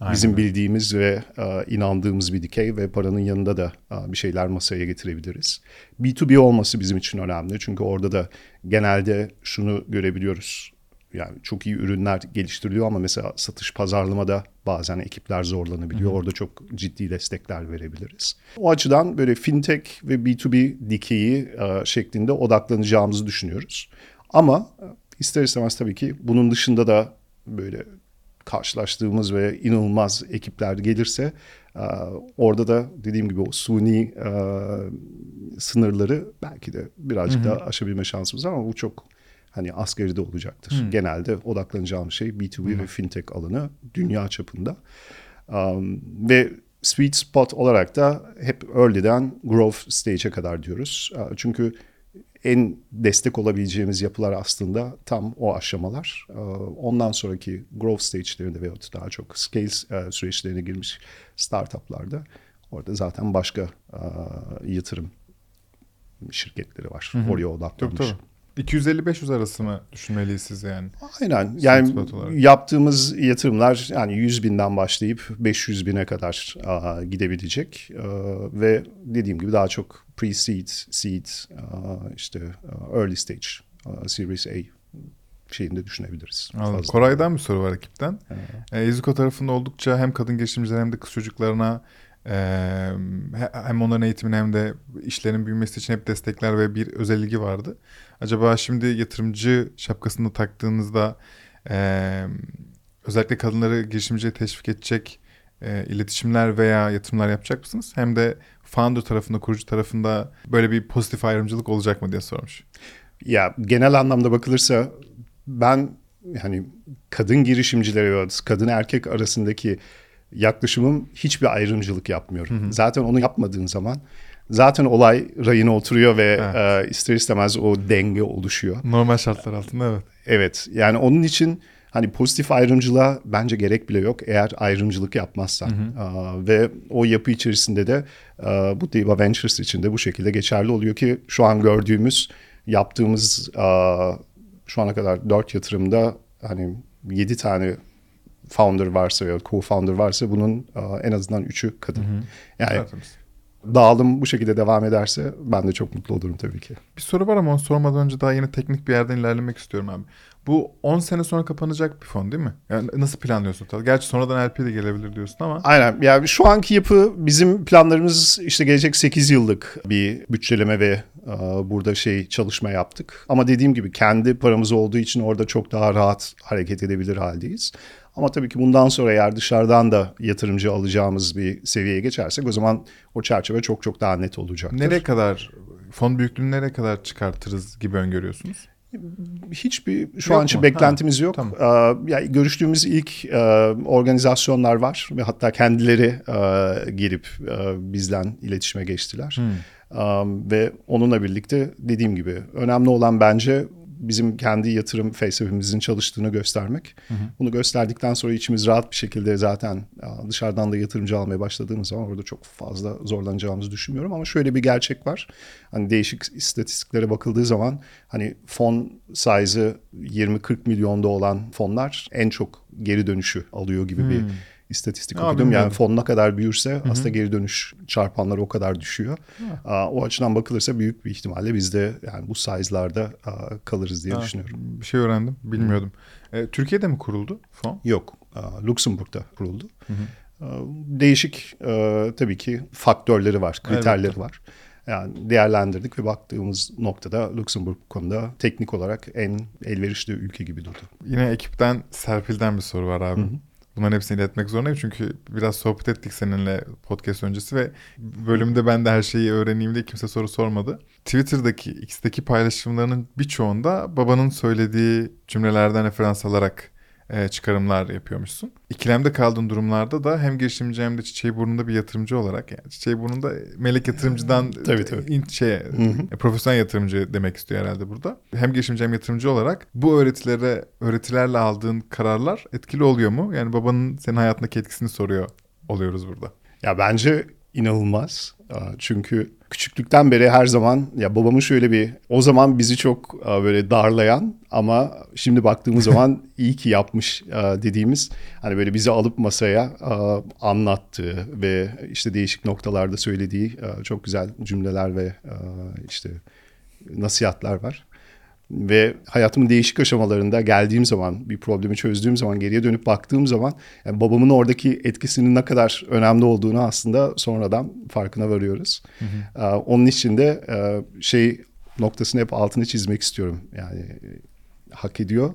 Aynen 0.00 0.12
bizim 0.14 0.36
bildiğimiz 0.36 0.94
ve 0.94 1.22
e, 1.38 1.64
inandığımız 1.66 2.32
bir 2.32 2.42
dikey 2.42 2.76
ve 2.76 2.90
paranın 2.90 3.18
yanında 3.18 3.56
da 3.56 3.72
e, 3.92 4.12
bir 4.12 4.16
şeyler 4.16 4.46
masaya 4.46 4.84
getirebiliriz. 4.84 5.60
B2B 6.00 6.36
olması 6.36 6.80
bizim 6.80 6.96
için 6.96 7.18
önemli. 7.18 7.58
Çünkü 7.58 7.82
orada 7.82 8.12
da 8.12 8.28
genelde 8.68 9.30
şunu 9.42 9.84
görebiliyoruz. 9.88 10.72
Yani 11.14 11.38
çok 11.42 11.66
iyi 11.66 11.74
ürünler 11.74 12.20
geliştiriliyor 12.34 12.86
ama 12.86 12.98
mesela 12.98 13.32
satış 13.36 13.74
pazarlamada 13.74 14.44
bazen 14.66 14.98
ekipler 14.98 15.44
zorlanabiliyor. 15.44 16.12
Orada 16.12 16.32
çok 16.32 16.62
ciddi 16.74 17.10
destekler 17.10 17.72
verebiliriz. 17.72 18.36
O 18.56 18.70
açıdan 18.70 19.18
böyle 19.18 19.34
fintech 19.34 19.90
ve 20.04 20.14
B2B 20.14 20.90
dikeyi 20.90 21.48
e, 21.58 21.84
şeklinde 21.84 22.32
odaklanacağımızı 22.32 23.26
düşünüyoruz. 23.26 23.90
Ama 24.30 24.70
e, 24.78 24.84
ister 25.18 25.42
istemez 25.42 25.76
tabii 25.76 25.94
ki 25.94 26.14
bunun 26.20 26.50
dışında 26.50 26.86
da 26.86 27.14
böyle 27.46 27.84
karşılaştığımız 28.44 29.34
ve 29.34 29.60
inanılmaz 29.60 30.22
ekipler 30.30 30.78
gelirse 30.78 31.32
e, 31.76 31.84
orada 32.36 32.68
da 32.68 32.86
dediğim 32.96 33.28
gibi 33.28 33.40
o 33.40 33.52
suni 33.52 34.00
e, 34.00 34.30
sınırları 35.58 36.24
belki 36.42 36.72
de 36.72 36.88
birazcık 36.98 37.44
daha 37.44 37.56
aşabilme 37.56 38.04
şansımız 38.04 38.46
var 38.46 38.52
ama 38.52 38.66
bu 38.66 38.72
çok 38.74 39.04
hani 39.50 39.72
asgaride 39.72 40.20
olacaktır. 40.20 40.84
Genelde 40.90 41.36
odaklanacağım 41.36 42.12
şey 42.12 42.28
B2B 42.28 42.78
ve 42.78 42.86
fintech 42.86 43.32
alanı 43.32 43.70
dünya 43.94 44.28
çapında. 44.28 44.76
Um, 45.48 46.00
ve 46.28 46.52
sweet 46.82 47.16
spot 47.16 47.54
olarak 47.54 47.96
da 47.96 48.22
hep 48.42 48.64
early'den 48.76 49.34
growth 49.44 49.78
stage'e 49.88 50.30
kadar 50.30 50.62
diyoruz. 50.62 51.10
Uh, 51.14 51.20
Çünkü 51.36 51.74
en 52.44 52.76
destek 52.92 53.38
olabileceğimiz 53.38 54.02
yapılar 54.02 54.32
aslında 54.32 54.96
tam 55.06 55.32
o 55.32 55.54
aşamalar. 55.54 56.26
Uh, 56.28 56.84
Ondan 56.84 57.12
sonraki 57.12 57.64
growth 57.76 58.02
stage'lerinde 58.02 58.60
veyahut 58.60 58.92
daha 58.92 59.10
çok 59.10 59.38
scale 59.38 59.66
uh, 59.66 60.10
süreçlerine 60.10 60.60
girmiş 60.60 60.98
startuplarda 61.36 62.24
orada 62.70 62.94
zaten 62.94 63.34
başka 63.34 63.68
yatırım 64.66 65.10
şirketleri 66.30 66.90
var. 66.90 67.12
Oraya 67.14 67.26
Tabii 67.28 67.46
odaklanmış. 67.46 68.08
tabii. 68.08 68.29
250-500 68.58 69.34
arası 69.36 69.62
mı 69.62 69.80
düşünmeliyiz 69.92 70.42
siz 70.42 70.62
yani? 70.62 70.88
Aynen. 71.20 71.54
Yani 71.58 71.94
yaptığımız 72.42 73.18
yatırımlar 73.18 73.88
yani 73.90 74.14
100 74.18 74.42
binden 74.42 74.76
başlayıp 74.76 75.26
500 75.38 75.86
bine 75.86 76.06
kadar 76.06 76.54
aa, 76.64 77.04
gidebilecek. 77.04 77.90
Aa, 77.98 78.02
ve 78.60 78.84
dediğim 79.04 79.38
gibi 79.38 79.52
daha 79.52 79.68
çok 79.68 80.06
pre-seed, 80.16 80.86
seed, 80.90 81.26
aa, 81.58 82.10
işte 82.16 82.40
early 82.94 83.16
stage, 83.16 83.46
series 84.06 84.46
A 84.46 84.50
şeyinde 85.54 85.86
düşünebiliriz. 85.86 86.50
Anladım. 86.54 86.84
Koray'dan 86.88 87.34
bir 87.34 87.40
soru 87.40 87.62
var 87.62 87.72
ekipten. 87.72 88.18
E, 88.72 88.86
Izuko 88.86 89.14
tarafında 89.14 89.52
oldukça 89.52 89.98
hem 89.98 90.12
kadın 90.12 90.36
girişimciler 90.36 90.80
hem 90.80 90.92
de 90.92 90.96
kız 90.96 91.10
çocuklarına 91.10 91.82
he- 92.24 93.50
hem 93.52 93.82
onların 93.82 94.02
eğitimine 94.02 94.36
hem 94.36 94.52
de 94.52 94.74
işlerin 95.02 95.46
büyümesi 95.46 95.80
için 95.80 95.94
hep 95.94 96.06
destekler 96.06 96.58
ve 96.58 96.74
bir 96.74 96.86
özel 96.92 97.40
vardı. 97.40 97.78
Acaba 98.20 98.56
şimdi 98.56 98.86
yatırımcı 98.86 99.72
şapkasını 99.76 100.32
taktığınızda 100.32 101.16
özellikle 103.06 103.38
kadınları 103.38 103.82
girişimciye 103.82 104.32
teşvik 104.32 104.68
edecek 104.68 105.20
iletişimler 105.62 106.58
veya 106.58 106.90
yatırımlar 106.90 107.28
yapacak 107.28 107.60
mısınız? 107.60 107.92
Hem 107.94 108.16
de 108.16 108.38
founder 108.62 109.00
tarafında, 109.00 109.38
kurucu 109.38 109.66
tarafında 109.66 110.32
böyle 110.46 110.70
bir 110.70 110.88
pozitif 110.88 111.24
ayrımcılık 111.24 111.68
olacak 111.68 112.02
mı 112.02 112.12
diye 112.12 112.20
sormuş. 112.20 112.64
Ya 113.24 113.54
genel 113.60 113.94
anlamda 113.94 114.32
bakılırsa 114.32 114.90
ben 115.46 115.90
yani 116.24 116.66
kadın 117.10 117.44
girişimcilere 117.44 118.12
ve 118.16 118.26
kadın 118.44 118.68
erkek 118.68 119.06
arasındaki 119.06 119.78
yaklaşımım 120.32 121.08
hiçbir 121.14 121.54
ayrımcılık 121.54 122.08
yapmıyorum. 122.08 122.72
Zaten 122.72 123.02
onu 123.02 123.20
yapmadığın 123.20 123.66
zaman 123.66 123.96
zaten 124.50 124.84
olay 124.84 125.28
rayına 125.46 125.76
oturuyor 125.76 126.16
ve 126.16 126.40
Evet. 126.42 126.86
e, 126.86 126.90
ister 126.90 127.14
istemez 127.14 127.56
o 127.56 127.74
denge 127.88 128.22
oluşuyor. 128.22 128.76
Normal 128.84 129.16
şartlar 129.16 129.52
altında 129.52 129.84
evet. 129.90 130.02
Evet 130.26 130.68
yani 130.72 130.98
onun 130.98 131.22
için 131.22 131.60
hani 131.90 132.10
pozitif 132.10 132.52
ayrımcılığa 132.52 133.18
bence 133.24 133.56
gerek 133.56 133.88
bile 133.88 133.98
yok 133.98 134.20
eğer 134.28 134.50
ayrımcılık 134.56 135.14
yapmazsan. 135.14 135.70
Aa, 135.98 136.46
ve 136.48 136.70
o 136.90 137.04
yapı 137.04 137.30
içerisinde 137.30 137.86
de 137.86 138.04
aa, 138.42 138.80
bu 138.80 138.92
Diva 138.92 139.18
Ventures 139.18 139.60
için 139.60 139.82
de 139.82 139.92
bu 139.92 139.98
şekilde 139.98 140.30
geçerli 140.30 140.70
oluyor 140.70 140.96
ki 140.96 141.18
şu 141.28 141.44
an 141.44 141.60
gördüğümüz 141.62 142.28
yaptığımız 142.66 143.50
aa, 143.56 144.12
şu 144.66 144.82
ana 144.82 144.94
kadar 144.94 145.30
dört 145.30 145.54
yatırımda 145.54 146.14
hani 146.42 146.74
yedi 147.10 147.36
tane 147.36 147.76
founder 148.48 148.86
varsa 148.86 149.24
ya 149.24 149.36
co-founder 149.36 149.98
varsa 149.98 150.30
bunun 150.30 150.66
aa, 150.74 150.98
en 151.02 151.12
azından 151.12 151.42
üçü 151.42 151.80
kadın. 151.80 152.04
Yani 152.58 152.68
Tertemiz. 152.68 153.14
dağılım 153.74 154.20
bu 154.20 154.26
şekilde 154.26 154.56
devam 154.56 154.84
ederse 154.84 155.34
ben 155.44 155.68
de 155.68 155.72
çok 155.72 155.94
mutlu 155.94 156.14
olurum 156.14 156.36
tabii 156.36 156.60
ki. 156.60 156.74
Bir 156.96 157.02
soru 157.02 157.26
var 157.26 157.36
ama 157.36 157.50
onu 157.50 157.58
sormadan 157.58 158.04
önce 158.04 158.20
daha 158.20 158.32
yine 158.32 158.50
teknik 158.50 158.88
bir 158.88 158.92
yerden 158.92 159.16
ilerlemek 159.16 159.58
istiyorum 159.58 159.88
abi. 159.88 160.02
Bu 160.46 160.70
10 160.82 160.98
sene 160.98 161.24
sonra 161.24 161.44
kapanacak 161.44 162.00
bir 162.02 162.06
fon 162.06 162.32
değil 162.32 162.42
mi? 162.42 162.52
Yani 162.68 162.88
nasıl 162.96 163.18
planlıyorsun? 163.18 163.66
Gerçi 163.84 164.06
sonradan 164.06 164.48
LP 164.48 164.58
de 164.58 164.70
gelebilir 164.70 165.14
diyorsun 165.14 165.36
ama. 165.40 165.60
Aynen. 165.64 165.98
Yani 166.02 166.28
şu 166.28 166.46
anki 166.46 166.74
yapı 166.74 167.12
bizim 167.16 167.64
planlarımız 167.64 168.38
işte 168.42 168.64
gelecek 168.64 168.96
8 168.96 169.30
yıllık 169.30 169.76
bir 169.86 170.26
bütçeleme 170.30 170.80
ve 170.80 171.02
e, 171.26 171.30
burada 171.70 171.94
şey 171.94 172.28
çalışma 172.28 172.70
yaptık. 172.70 173.26
Ama 173.28 173.46
dediğim 173.48 173.74
gibi 173.74 173.92
kendi 173.92 174.34
paramız 174.38 174.72
olduğu 174.72 174.98
için 174.98 175.20
orada 175.20 175.46
çok 175.46 175.72
daha 175.72 175.94
rahat 175.94 176.34
hareket 176.42 176.82
edebilir 176.82 177.16
haldeyiz. 177.16 177.72
Ama 178.16 178.28
tabii 178.28 178.48
ki 178.48 178.58
bundan 178.58 178.88
sonra 178.88 179.12
eğer 179.12 179.36
dışarıdan 179.36 179.92
da 179.92 180.14
yatırımcı 180.20 180.72
alacağımız 180.72 181.36
bir 181.36 181.66
seviyeye 181.66 182.00
geçersek 182.00 182.46
o 182.46 182.52
zaman 182.52 182.86
o 183.14 183.22
çerçeve 183.22 183.62
çok 183.62 183.82
çok 183.82 184.00
daha 184.00 184.16
net 184.16 184.38
olacaktır. 184.38 184.80
Nereye 184.80 185.02
kadar 185.02 185.50
fon 185.90 186.18
büyüklüğünü 186.18 186.50
nereye 186.50 186.72
kadar 186.72 187.02
çıkartırız 187.02 187.78
gibi 187.78 187.96
öngörüyorsunuz? 187.96 188.68
Hiçbir 189.52 190.20
şu 190.20 190.32
Yok 190.32 190.40
an 190.40 190.44
için 190.44 190.58
mu? 190.58 190.62
beklentimiz 190.62 191.20
yok. 191.20 191.34
tamam. 191.34 191.54
Ee, 191.60 192.10
yani 192.12 192.32
görüştüğümüz 192.32 192.84
ilk 192.84 193.24
e, 193.24 193.38
organizasyonlar 193.84 194.74
var 194.74 195.08
ve 195.12 195.22
hatta 195.22 195.50
kendileri 195.50 196.14
e, 196.28 196.90
gelip 196.90 197.28
e, 197.40 197.92
bizden 197.92 198.36
iletişime 198.42 198.84
geçtiler. 198.84 199.38
Um, 199.90 200.50
ve 200.50 200.72
onunla 200.86 201.22
birlikte 201.22 201.74
dediğim 201.78 202.16
gibi 202.16 202.42
önemli 202.54 202.88
olan 202.88 203.20
bence 203.20 203.64
bizim 204.00 204.36
kendi 204.36 204.70
yatırım 204.70 205.12
felsefemizin 205.12 205.78
çalıştığını 205.78 206.28
göstermek. 206.28 206.94
Bunu 207.38 207.50
gösterdikten 207.50 208.14
sonra 208.14 208.32
içimiz 208.32 208.66
rahat 208.66 208.90
bir 208.90 208.96
şekilde 208.96 209.36
zaten 209.36 209.76
e, 209.76 210.28
dışarıdan 210.28 210.72
da 210.72 210.76
yatırımcı 210.76 211.18
almaya 211.18 211.40
başladığımız 211.40 211.88
zaman 211.88 212.06
orada 212.06 212.22
çok 212.22 212.44
fazla 212.44 212.94
zorlanacağımızı 213.04 213.70
düşünmüyorum. 213.70 214.12
Ama 214.12 214.24
şöyle 214.24 214.54
bir 214.54 214.62
gerçek 214.62 215.06
var. 215.06 215.28
Hani 215.70 215.90
değişik 215.90 216.22
istatistiklere 216.34 217.10
bakıldığı 217.10 217.44
zaman 217.46 217.80
hani 218.08 218.34
fon 218.46 218.92
size'ı 219.14 219.76
20-40 220.00 220.56
milyonda 220.66 221.08
olan 221.08 221.50
fonlar 221.50 222.08
en 222.12 222.30
çok 222.30 222.66
geri 222.82 223.06
dönüşü 223.06 223.44
alıyor 223.52 223.88
gibi 223.88 224.08
bir 224.08 224.24
istatistik 224.70 225.20
Aa, 225.20 225.28
okudum. 225.30 225.52
Yani 225.52 225.70
fon 225.70 225.96
ne 225.96 226.04
kadar 226.04 226.38
büyürse 226.38 226.82
aslında 226.90 227.08
geri 227.08 227.32
dönüş 227.32 227.74
çarpanları 227.86 228.42
o 228.42 228.48
kadar 228.48 228.80
düşüyor. 228.80 229.18
Aa, 229.64 229.90
o 229.90 230.04
açıdan 230.04 230.34
bakılırsa 230.34 230.78
büyük 230.78 231.04
bir 231.04 231.10
ihtimalle 231.10 231.54
biz 231.54 231.74
de 231.74 231.92
yani 232.12 232.28
bu 232.28 232.34
size'larda 232.34 233.10
aa, 233.24 233.58
kalırız 233.64 234.04
diye 234.04 234.14
Ha, 234.14 234.20
düşünüyorum. 234.22 234.56
Bir 234.60 234.86
şey 234.86 235.00
öğrendim. 235.00 235.36
Bilmiyordum. 235.42 235.92
E, 236.32 236.46
Türkiye'de 236.46 236.86
mi 236.86 236.98
kuruldu 236.98 237.40
fon? 237.52 237.80
Yok. 237.84 238.14
aa, 238.34 238.66
Luxemburg'da 238.66 239.24
kuruldu. 239.36 239.68
Aa, 240.40 240.46
Değişik 240.86 241.56
e, 241.66 242.12
tabii 242.16 242.36
ki 242.38 242.60
faktörleri 242.72 243.42
var, 243.42 243.60
kriterleri 243.64 244.06
Elbette. 244.06 244.20
var. 244.20 244.40
Yani 244.86 245.30
değerlendirdik 245.30 245.98
ve 245.98 246.04
baktığımız 246.04 246.70
noktada 246.78 247.36
Luxemburg 247.36 247.76
bu 247.84 247.88
konuda 247.88 248.30
teknik 248.38 248.74
olarak 248.74 249.06
en 249.14 249.40
elverişli 249.64 250.12
ülke 250.12 250.44
gibi 250.44 250.64
durdu. 250.64 250.78
Yine 251.06 251.26
ekipten 251.30 251.82
Serpil'den 251.90 252.56
bir 252.56 252.62
soru 252.62 252.86
var 252.86 253.00
abi. 253.00 253.20
Bunların 253.80 253.96
hepsini 253.96 254.20
iletmek 254.20 254.50
zorundayım 254.50 254.78
çünkü 254.80 255.12
biraz 255.30 255.56
sohbet 255.56 255.88
ettik 255.88 256.12
seninle 256.12 256.64
podcast 256.82 257.22
öncesi 257.24 257.56
ve 257.56 257.70
bölümde 257.98 258.66
ben 258.66 258.84
de 258.84 258.90
her 258.90 259.02
şeyi 259.02 259.32
öğreneyim 259.32 259.74
diye 259.74 259.84
kimse 259.84 260.08
soru 260.08 260.28
sormadı. 260.28 260.78
Twitter'daki 261.04 261.70
X'teki 261.70 262.22
paylaşımlarının 262.22 263.08
birçoğunda 263.18 263.96
babanın 263.96 264.28
söylediği 264.28 265.12
cümlelerden 265.28 265.84
referans 265.84 266.24
alarak 266.24 266.69
e, 267.12 267.28
çıkarımlar 267.28 267.88
yapıyormuşsun. 267.88 268.52
İkilemde 268.70 269.12
kaldığın 269.12 269.50
durumlarda 269.50 270.04
da 270.04 270.18
hem 270.18 270.38
girişimci 270.38 270.82
hem 270.82 270.98
de 270.98 271.02
çiçeği 271.02 271.36
burnunda 271.36 271.68
bir 271.68 271.74
yatırımcı 271.74 272.18
olarak 272.18 272.50
yani 272.50 272.70
çiçeği 272.70 272.98
burnunda 272.98 273.32
melek 273.56 273.88
yatırımcıdan 273.88 274.50
tabii, 274.50 274.84
tabii. 274.84 275.14
In, 275.14 275.24
şeye, 275.24 275.62
profesyonel 276.18 276.58
yatırımcı 276.58 277.14
demek 277.14 277.36
istiyor 277.36 277.60
herhalde 277.60 277.88
burada. 277.88 278.20
Hem 278.34 278.52
girişimci 278.52 278.84
hem 278.84 278.92
yatırımcı 278.92 279.30
olarak 279.30 279.66
bu 279.74 280.00
öğretilere 280.00 280.64
öğretilerle 280.80 281.38
aldığın 281.38 281.80
kararlar 281.80 282.44
etkili 282.52 282.84
oluyor 282.84 283.10
mu? 283.10 283.34
Yani 283.34 283.52
babanın 283.52 283.96
senin 283.96 284.16
hayatındaki 284.16 284.58
etkisini 284.58 284.88
soruyor 284.88 285.28
oluyoruz 285.68 286.08
burada. 286.08 286.32
Ya 286.62 286.78
bence 286.78 287.26
inanılmaz. 287.54 288.34
Çünkü 288.78 289.30
küçüklükten 289.50 290.10
beri 290.10 290.30
her 290.30 290.46
zaman 290.46 290.86
ya 290.96 291.14
babamın 291.14 291.40
şöyle 291.40 291.70
bir 291.72 291.90
o 292.08 292.22
zaman 292.22 292.58
bizi 292.58 292.76
çok 292.76 293.26
böyle 293.26 293.70
darlayan 293.70 294.34
ama 294.50 294.92
şimdi 295.14 295.44
baktığımız 295.44 295.84
zaman 295.90 296.22
iyi 296.38 296.56
ki 296.56 296.68
yapmış 296.68 297.22
dediğimiz 297.62 298.10
hani 298.42 298.56
böyle 298.56 298.74
bizi 298.74 298.90
alıp 298.90 299.18
masaya 299.18 299.70
anlattığı 300.40 301.26
ve 301.42 301.68
işte 301.92 302.14
değişik 302.14 302.44
noktalarda 302.44 302.96
söylediği 302.96 303.56
çok 303.82 304.04
güzel 304.04 304.30
cümleler 304.42 304.96
ve 304.96 305.14
işte 305.88 306.10
nasihatler 306.90 307.54
var. 307.62 307.86
Ve 308.50 308.94
hayatımın 309.06 309.48
değişik 309.48 309.80
aşamalarında 309.80 310.40
geldiğim 310.40 310.86
zaman, 310.86 311.28
bir 311.28 311.38
problemi 311.38 311.76
çözdüğüm 311.76 312.16
zaman, 312.16 312.40
geriye 312.40 312.62
dönüp 312.62 312.86
baktığım 312.86 313.26
zaman 313.26 313.52
yani 313.84 314.00
babamın 314.00 314.30
oradaki 314.30 314.80
etkisinin 314.84 315.34
ne 315.34 315.44
kadar 315.44 315.84
önemli 315.88 316.24
olduğunu 316.24 316.60
aslında 316.60 317.12
sonradan 317.16 317.72
farkına 317.88 318.30
varıyoruz. 318.30 318.82
Hı 318.98 319.04
hı. 319.04 319.56
Onun 319.56 319.86
için 319.86 320.18
de 320.18 320.44
şey 321.00 321.40
noktasını 321.78 322.20
hep 322.20 322.32
altını 322.32 322.66
çizmek 322.66 323.02
istiyorum. 323.02 323.40
Yani 323.56 323.86
hak 324.70 325.00
ediyor 325.00 325.30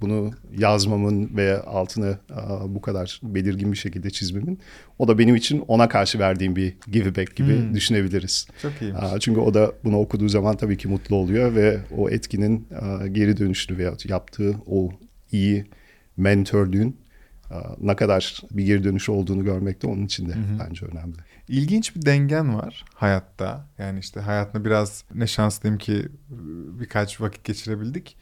bunu 0.00 0.30
yazmamın 0.58 1.36
ve 1.36 1.62
altını 1.62 2.18
bu 2.66 2.80
kadar 2.80 3.20
belirgin 3.22 3.72
bir 3.72 3.76
şekilde 3.76 4.10
çizmemin 4.10 4.58
o 4.98 5.08
da 5.08 5.18
benim 5.18 5.36
için 5.36 5.64
ona 5.68 5.88
karşı 5.88 6.18
verdiğim 6.18 6.56
bir 6.56 6.74
give 6.88 7.16
back 7.16 7.36
gibi 7.36 7.58
hmm. 7.58 7.74
düşünebiliriz. 7.74 8.46
Çok 8.62 8.72
iyi. 8.80 8.94
Çünkü 9.20 9.40
o 9.40 9.54
da 9.54 9.72
bunu 9.84 9.98
okuduğu 9.98 10.28
zaman 10.28 10.56
tabii 10.56 10.76
ki 10.76 10.88
mutlu 10.88 11.16
oluyor 11.16 11.54
ve 11.54 11.80
o 11.96 12.10
etkinin 12.10 12.68
geri 13.12 13.36
dönüşünü 13.36 13.78
veya 13.78 13.94
yaptığı 14.04 14.54
o 14.66 14.90
iyi 15.32 15.64
mentörlüğün 16.16 16.96
ne 17.80 17.96
kadar 17.96 18.42
bir 18.50 18.64
geri 18.64 18.84
dönüş 18.84 19.08
olduğunu 19.08 19.44
görmek 19.44 19.82
de 19.82 19.86
onun 19.86 20.04
için 20.04 20.28
de 20.28 20.32
hı 20.32 20.38
bence 20.68 20.86
önemli. 20.86 21.16
İlginç 21.48 21.96
bir 21.96 22.02
dengen 22.02 22.54
var 22.54 22.84
hayatta. 22.94 23.66
Yani 23.78 23.98
işte 23.98 24.20
hayatında 24.20 24.64
biraz 24.64 25.04
ne 25.14 25.26
şanslıyım 25.26 25.78
ki 25.78 26.08
birkaç 26.80 27.20
vakit 27.20 27.44
geçirebildik 27.44 28.16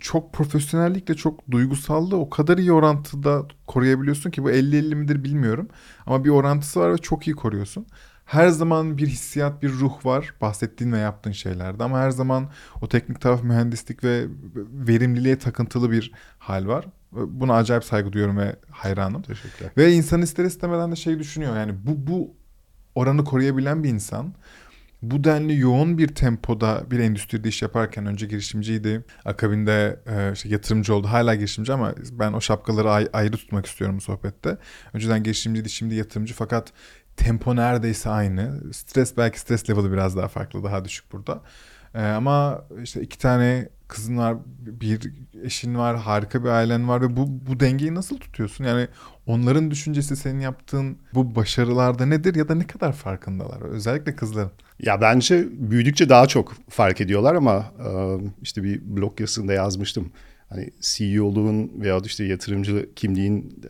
çok 0.00 0.32
profesyonellikle 0.32 1.14
çok 1.14 1.50
duygusallığı 1.50 2.16
o 2.16 2.30
kadar 2.30 2.58
iyi 2.58 2.72
orantıda 2.72 3.46
koruyabiliyorsun 3.66 4.30
ki 4.30 4.44
bu 4.44 4.50
50-50 4.50 4.94
midir 4.94 5.24
bilmiyorum. 5.24 5.68
Ama 6.06 6.24
bir 6.24 6.30
orantısı 6.30 6.80
var 6.80 6.92
ve 6.92 6.98
çok 6.98 7.26
iyi 7.26 7.36
koruyorsun. 7.36 7.86
Her 8.24 8.48
zaman 8.48 8.98
bir 8.98 9.06
hissiyat, 9.06 9.62
bir 9.62 9.72
ruh 9.72 10.06
var 10.06 10.34
bahsettiğin 10.40 10.92
ve 10.92 10.98
yaptığın 10.98 11.32
şeylerde 11.32 11.84
ama 11.84 11.98
her 11.98 12.10
zaman 12.10 12.48
o 12.82 12.88
teknik 12.88 13.20
taraf 13.20 13.42
mühendislik 13.42 14.04
ve 14.04 14.26
verimliliğe 14.72 15.38
takıntılı 15.38 15.90
bir 15.90 16.12
hal 16.38 16.66
var. 16.66 16.84
Buna 17.12 17.54
acayip 17.54 17.84
saygı 17.84 18.12
duyuyorum 18.12 18.38
ve 18.38 18.56
hayranım. 18.70 19.22
Teşekkürler. 19.22 19.72
Ve 19.76 19.92
insan 19.92 20.22
ister 20.22 20.44
istemeden 20.44 20.92
de 20.92 20.96
şey 20.96 21.18
düşünüyor 21.18 21.56
yani 21.56 21.74
bu 21.86 22.06
bu 22.12 22.34
oranı 22.94 23.24
koruyabilen 23.24 23.84
bir 23.84 23.88
insan 23.88 24.34
bu 25.02 25.24
denli 25.24 25.58
yoğun 25.58 25.98
bir 25.98 26.08
tempoda 26.08 26.82
bir 26.90 26.98
endüstride 26.98 27.48
iş 27.48 27.62
yaparken 27.62 28.06
önce 28.06 28.26
girişimciydi. 28.26 29.04
Akabinde 29.24 30.00
e, 30.06 30.32
işte 30.32 30.48
yatırımcı 30.48 30.94
oldu. 30.94 31.06
Hala 31.06 31.34
girişimci 31.34 31.72
ama 31.72 31.94
ben 32.12 32.32
o 32.32 32.40
şapkaları 32.40 32.90
ay- 32.90 33.08
ayrı 33.12 33.36
tutmak 33.36 33.66
istiyorum 33.66 33.96
bu 33.96 34.00
sohbette. 34.00 34.58
Önceden 34.92 35.22
girişimciydi 35.22 35.70
şimdi 35.70 35.94
yatırımcı 35.94 36.34
fakat 36.34 36.72
tempo 37.16 37.56
neredeyse 37.56 38.10
aynı. 38.10 38.72
Stres 38.74 39.16
belki 39.16 39.40
stres 39.40 39.70
level'ı 39.70 39.92
biraz 39.92 40.16
daha 40.16 40.28
farklı 40.28 40.64
daha 40.64 40.84
düşük 40.84 41.12
burada. 41.12 41.42
E, 41.94 42.02
ama 42.02 42.64
işte 42.82 43.02
iki 43.02 43.18
tane 43.18 43.68
kızın 43.88 44.18
var, 44.18 44.36
bir 44.60 45.12
eşin 45.42 45.74
var, 45.74 45.96
harika 45.96 46.44
bir 46.44 46.48
ailen 46.48 46.88
var 46.88 47.02
ve 47.02 47.16
bu 47.16 47.28
bu 47.46 47.60
dengeyi 47.60 47.94
nasıl 47.94 48.18
tutuyorsun? 48.18 48.64
Yani 48.64 48.88
onların 49.26 49.70
düşüncesi 49.70 50.16
senin 50.16 50.40
yaptığın 50.40 50.98
bu 51.14 51.34
başarılarda 51.34 52.06
nedir 52.06 52.34
ya 52.34 52.48
da 52.48 52.54
ne 52.54 52.66
kadar 52.66 52.92
farkındalar? 52.92 53.62
Özellikle 53.62 54.16
kızların. 54.16 54.50
Ya 54.80 55.00
bence 55.00 55.48
büyüdükçe 55.50 56.08
daha 56.08 56.26
çok 56.26 56.54
fark 56.70 57.00
ediyorlar 57.00 57.34
ama 57.34 57.72
işte 58.42 58.64
bir 58.64 58.96
blog 58.96 59.20
yazısında 59.20 59.52
yazmıştım. 59.52 60.12
Hani 60.48 60.70
CEO'luğun 60.80 61.72
veya 61.80 61.98
işte 62.04 62.24
yatırımcı 62.24 62.88
kimliğin 62.96 63.64